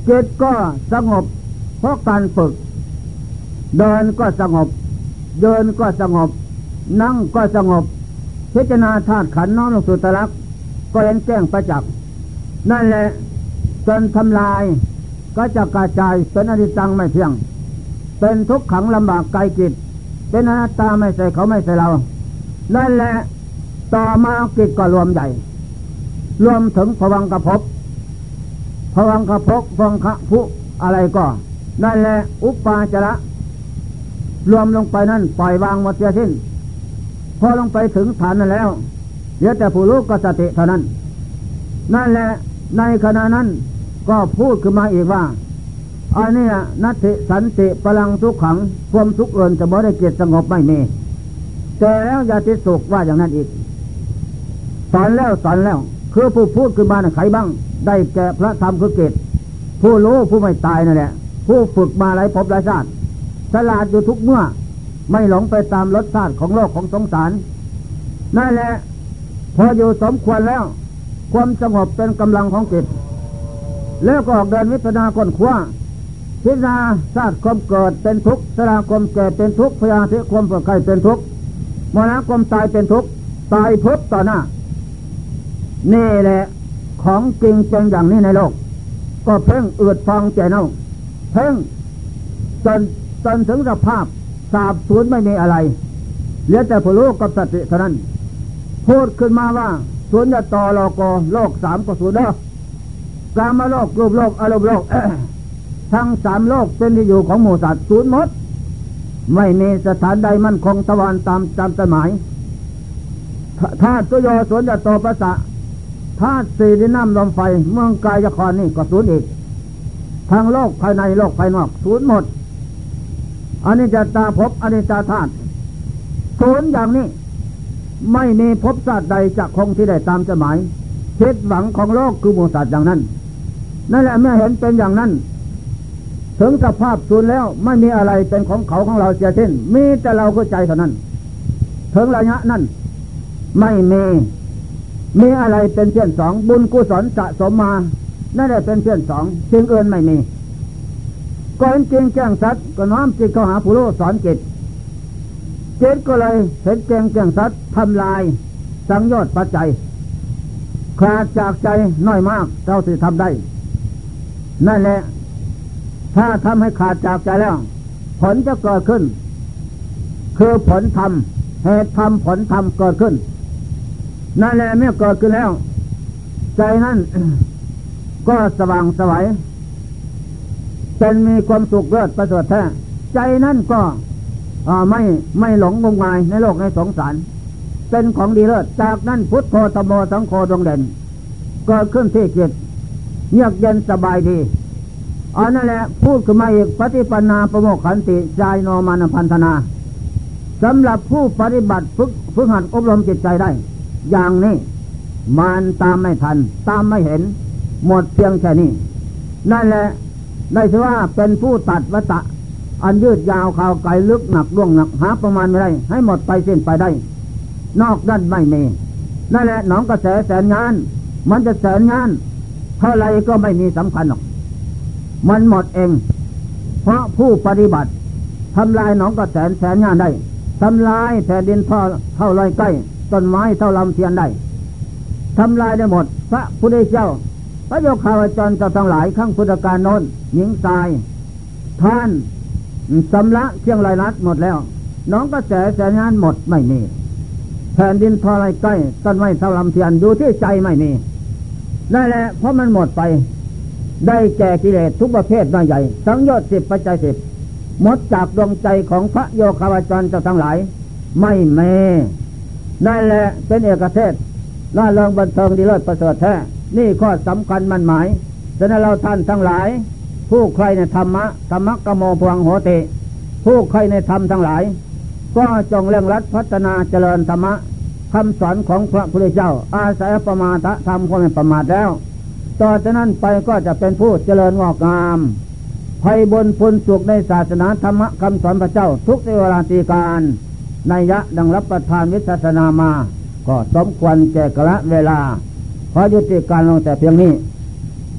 [0.08, 0.52] จิตก็
[0.92, 1.24] สงบ
[1.78, 2.52] เพราะการฝึก
[3.78, 4.68] เดินก็สงบ
[5.42, 6.30] เดินก็สงบ
[7.00, 7.84] นั่งก็สงบ
[8.54, 10.30] พิจารณาธาตุขันน้อมลงสู่ตลัก
[10.92, 11.90] ก็เห็นแจ้งประจักษ์
[12.70, 13.06] นั่นแหละ
[13.86, 14.62] จนทำลาย
[15.36, 17.32] ก็จะกระจายเป็นอนิจจังไม่เที่ยง
[18.20, 19.72] เป็นทุกขังลำบากไกลจิต
[20.30, 21.88] เป็นอนัตตาไม่ใส่เขาไม่ใส่เรา
[22.74, 23.12] นั่นแหละ
[23.94, 25.26] ต่อมากิจก็รวมใหญ่
[26.44, 27.60] รวมถึงพวังกระพบ
[28.94, 30.40] พวังกระพกฟังคะผุ
[30.82, 31.26] อะไรก็
[31.82, 33.12] นั่นแหละอุปปาจระ
[34.50, 36.30] รวมลงไปนั่นปล่อยวางหมดเสียสิ้น
[37.40, 38.68] พอลงไปถึงฐานนั้นแล้ว
[39.38, 40.82] เหลือแต่ผู้รู้ก็สติเท่านั้น
[41.94, 42.28] นั่นแหละ
[42.78, 43.46] ในขณะนั้น
[44.08, 45.22] ก็พูดขึ้นมาอีกว่า
[46.16, 46.46] อันนี้
[46.82, 48.56] นัตติสันติพลังทุกขัง
[48.92, 50.78] ความทุกข์เอินจะบ่ได้เกียรติสงบไม่มี
[51.78, 53.48] แต่แล้วอย่าติดสุขว่าอย่างนั้นอีก
[54.92, 55.78] สอนแล้วสอนแล้ว
[56.14, 57.48] คือผู้พูดขึ้นมาใครบ้าง
[57.86, 59.12] ได้แก่พระธรรมคือเกต
[59.82, 61.12] ผู้รู้ผู้ไม่ตายนั่นแหละ
[61.46, 62.88] ผู้ฝึกมาหลายภพหลายชาติ
[63.52, 64.42] ฉลาดอยู่ทุกเมื่อ
[65.10, 67.30] ไม่หลงไปตามรสชาติของโลกของสงสาร
[68.36, 68.72] นั่นแหละ
[69.56, 70.62] พออยู่สมควรแล้ว
[71.32, 72.84] ความสงบเป็นกำลังของจิต
[74.04, 75.54] แล้วก็ออกเดินวิปัสสนาค้นคว้า
[76.44, 76.76] พิจารณา
[77.14, 81.22] ชาติความเกิดเป็นทุกข์สราความแก่เป็นทุกข์พยาธิความปวดไข้เป็นทุกข์
[81.94, 83.08] มรณะความตายเป็นทุกข์
[83.54, 84.38] ตายพบต่อหน้า
[85.92, 86.42] นี่แหละ
[87.02, 88.52] ของจริงเป็นอย่างนี้ในโลก
[89.26, 90.64] ก็เพ่งอืดฟองใจเน่า
[91.32, 91.54] เพ่ง
[92.64, 92.80] จน
[93.24, 94.04] จนถึงสภาพ
[94.52, 95.56] สาบสูญไม่มีอะไร
[96.46, 97.94] เหลือแต่ผู้รู้กับสติเท่านั้น
[98.86, 99.68] พูดขึ้นมาว่า
[100.10, 100.92] สูญจะต่อโลก
[101.32, 102.30] โลกสามก็สูญเด้อ
[103.36, 104.82] กามาโลกรูปโลกอารมณ์โลก
[105.92, 108.28] ทั้งสามโลกเป็นที่อยู่ของหมูสัตว์ศูนย์หมด
[109.34, 112.08] ไม่มีสถานใดมั่นคงตะวันตามตามสมัย
[113.82, 115.32] ธาตุโยสวนจะโตประสะ
[116.20, 117.40] ธาตุสี่ดินน้ำลมไฟ
[117.72, 119.24] เมืองกายครนี่ก็ศูนย์อีก
[120.30, 122.24] ทางโลกภายในโลกภายนอกศูนย์หมด
[123.66, 125.30] อันนี้จะตาพบอันนี้จะธาตุ
[126.40, 127.06] ศูนย์อย่างนี้
[128.12, 130.56] ไม่มีพบศาสตร์ใดจะคงที่ได้ตามจะหมาย
[131.18, 133.00] คิดหวังของโลกคือมูสัตว์อย่างนั้น
[133.92, 135.10] นั่นแหละเมื่อเห็นเป็นอย่างนั้น
[136.40, 140.92] ถึงสภาพศูนย์แล้วไม่มีอะไรเป็นของเขาของเราเสียสิ้นมีแต่เราก็ใจเท่านั้น
[141.94, 142.62] ถึงระยะนั้น
[143.60, 144.02] ไม่มี
[145.20, 147.72] มีอะไรเป็นเช่นสองบุญกุศลสะสมมา
[148.36, 150.16] นั่นแหละเป็นเช่นสองสิ่งอื่นไม่มี
[151.60, 154.38] ก่อนจริงแจ้งสัตว์ก็น้อมจิตเข้าหาผู้รู้สอนจิต
[155.82, 158.22] จิตก็เลยเห็นแจ้งแจ้งสัตว์ทำลาย
[158.88, 159.68] สังโยชน์ปัจจัย
[161.00, 161.68] ขาดจากใจ
[162.06, 163.28] น้อยมากเราสิทำได้
[164.66, 165.00] นั่นแหละ
[166.16, 167.56] ถ้าทำให้ขาดจากใจแล้ว
[168.20, 169.02] ผลจะเกิดขึ้น
[170.38, 173.14] คือผลทำเหตุทำผลทำเกิดขึ้น
[174.40, 175.50] นั่นแหละเมื่อเกิดขึ้นแล้ว
[176.56, 176.98] ใจนั้น
[178.28, 179.24] ก็สว่างสวัย
[180.98, 182.62] เป็นมีความสุขเลิศประเสริฐแท้
[183.14, 183.80] ใจนั่นก็
[184.90, 185.00] ไม่
[185.40, 187.14] ไม่หลงงมงายในโลกในสงสาร
[187.90, 190.80] เป็นของดีเลิศจากนั้นพุทโธธโมสังโฆดวงเด่น
[191.66, 192.50] เกิดขึ้นที่จิต
[193.32, 194.38] เยือกเย็นสบายดี
[195.38, 199.52] อันนั่นแหละพูดขึ้นมาอีกปฏิปันาประโมกขันติใจโนมานพันธนา
[200.62, 203.50] สำหรับผู้ปฏิบัติฝึกฝึกหัดอบรมจิตใจได้
[204.10, 204.56] อย่างนี้
[205.38, 206.36] มันตามไม่ทัน
[206.68, 207.22] ตามไม่เห็น
[207.86, 208.70] หมดเพียงแค่นี้
[209.52, 209.86] นั่นแหละ
[210.54, 212.20] ได้ชื่อว่าเป็นผู้ตัดวัตะ
[212.84, 216.90] อันยืดยาวข่าวไกลลึกหนักล่วงหนักหาประมาณไม่ได้ ให้หมดไปสิ้นไปได้
[217.80, 218.62] นอกด้านไม่มี
[219.32, 220.72] นั่นแหละหนองกระแสแสนงาน
[221.30, 222.08] มันจะแสนงาน
[222.78, 224.20] เท่าไรก็ไม่มีสำคัญหรอก
[225.28, 225.90] มันหมดเอง
[226.82, 227.90] เพราะผู้ปฏิบัติ
[228.56, 230.10] ทำลายหนองกระแสแสนงานได้
[230.62, 231.80] ทำลายแผ่นดินท่า
[232.16, 232.70] เท่าไรใกล้
[233.12, 234.26] ต้นไม้เท่าลำเทียนได้
[235.38, 237.08] ทำลายได้หมด พระพุทธเจ้า
[237.68, 240.02] พระโยคาวจรเจ้าทั้งหลายข้างพุทธการโน้น
[240.34, 240.88] หญิงทราย
[241.82, 242.10] ท่าน
[243.12, 244.56] สำละเชียงรายรัดหมดแล้ว
[245.12, 246.80] น้องกระแสแสงานหมดไม่มี
[247.74, 250.90] แผ่นดินทอไรใกล้ต้นไม้เท่าลำเทียนดูที่ใจไม่มี
[251.94, 253.02] นั่นแหละเพราะมันหมดไป
[254.06, 257.16] ได้แก่กิเลสทุกประเภทน้อยใหญ่ สังโยชน์สิบปัจจัยสิบ
[257.82, 260.56] หมดจากดวงใจของพระโยคาวจรเจ้าทั้งหลาย
[261.20, 261.60] ไม่เม
[262.86, 264.14] นั่นแหละเป็นเอกเทศ
[264.76, 266.34] ล่าเริงบันเทิงดีเลิศประเสริฐแท้
[266.76, 268.06] นี่ข้อสำคัญมันหมาย
[268.58, 269.68] ฉะนั้นเราท่านทั้งหลาย
[270.30, 272.78] ผู้ใครในธรรมะธรรมะกโมพวังโหติ
[273.44, 274.62] ผู้ใครในธรรมทั้งหลาย
[275.36, 277.52] ก็จงเร่งรัดพัฒนาเจริญธรรมะ
[278.12, 281.90] คำสอนของพระพุทธเจ้า อาศัยประมาทธรรมความเป็นประมาทแล้ว
[282.60, 285.18] ต่อจากนั้นไปก็จะเป็นผู้เจริญงอกงาม
[286.04, 290.22] ภัยบนพุนสุขในศาสนาธรรมะคำสอนพระเจ้าทุกเวลาตีการ
[290.88, 292.90] ในยะดังรับประทานวิสัสนามา
[293.48, 295.18] ก็สมควรแก่กระเวลา
[295.92, 297.32] ขอยุติการลงแต่เพียงนี้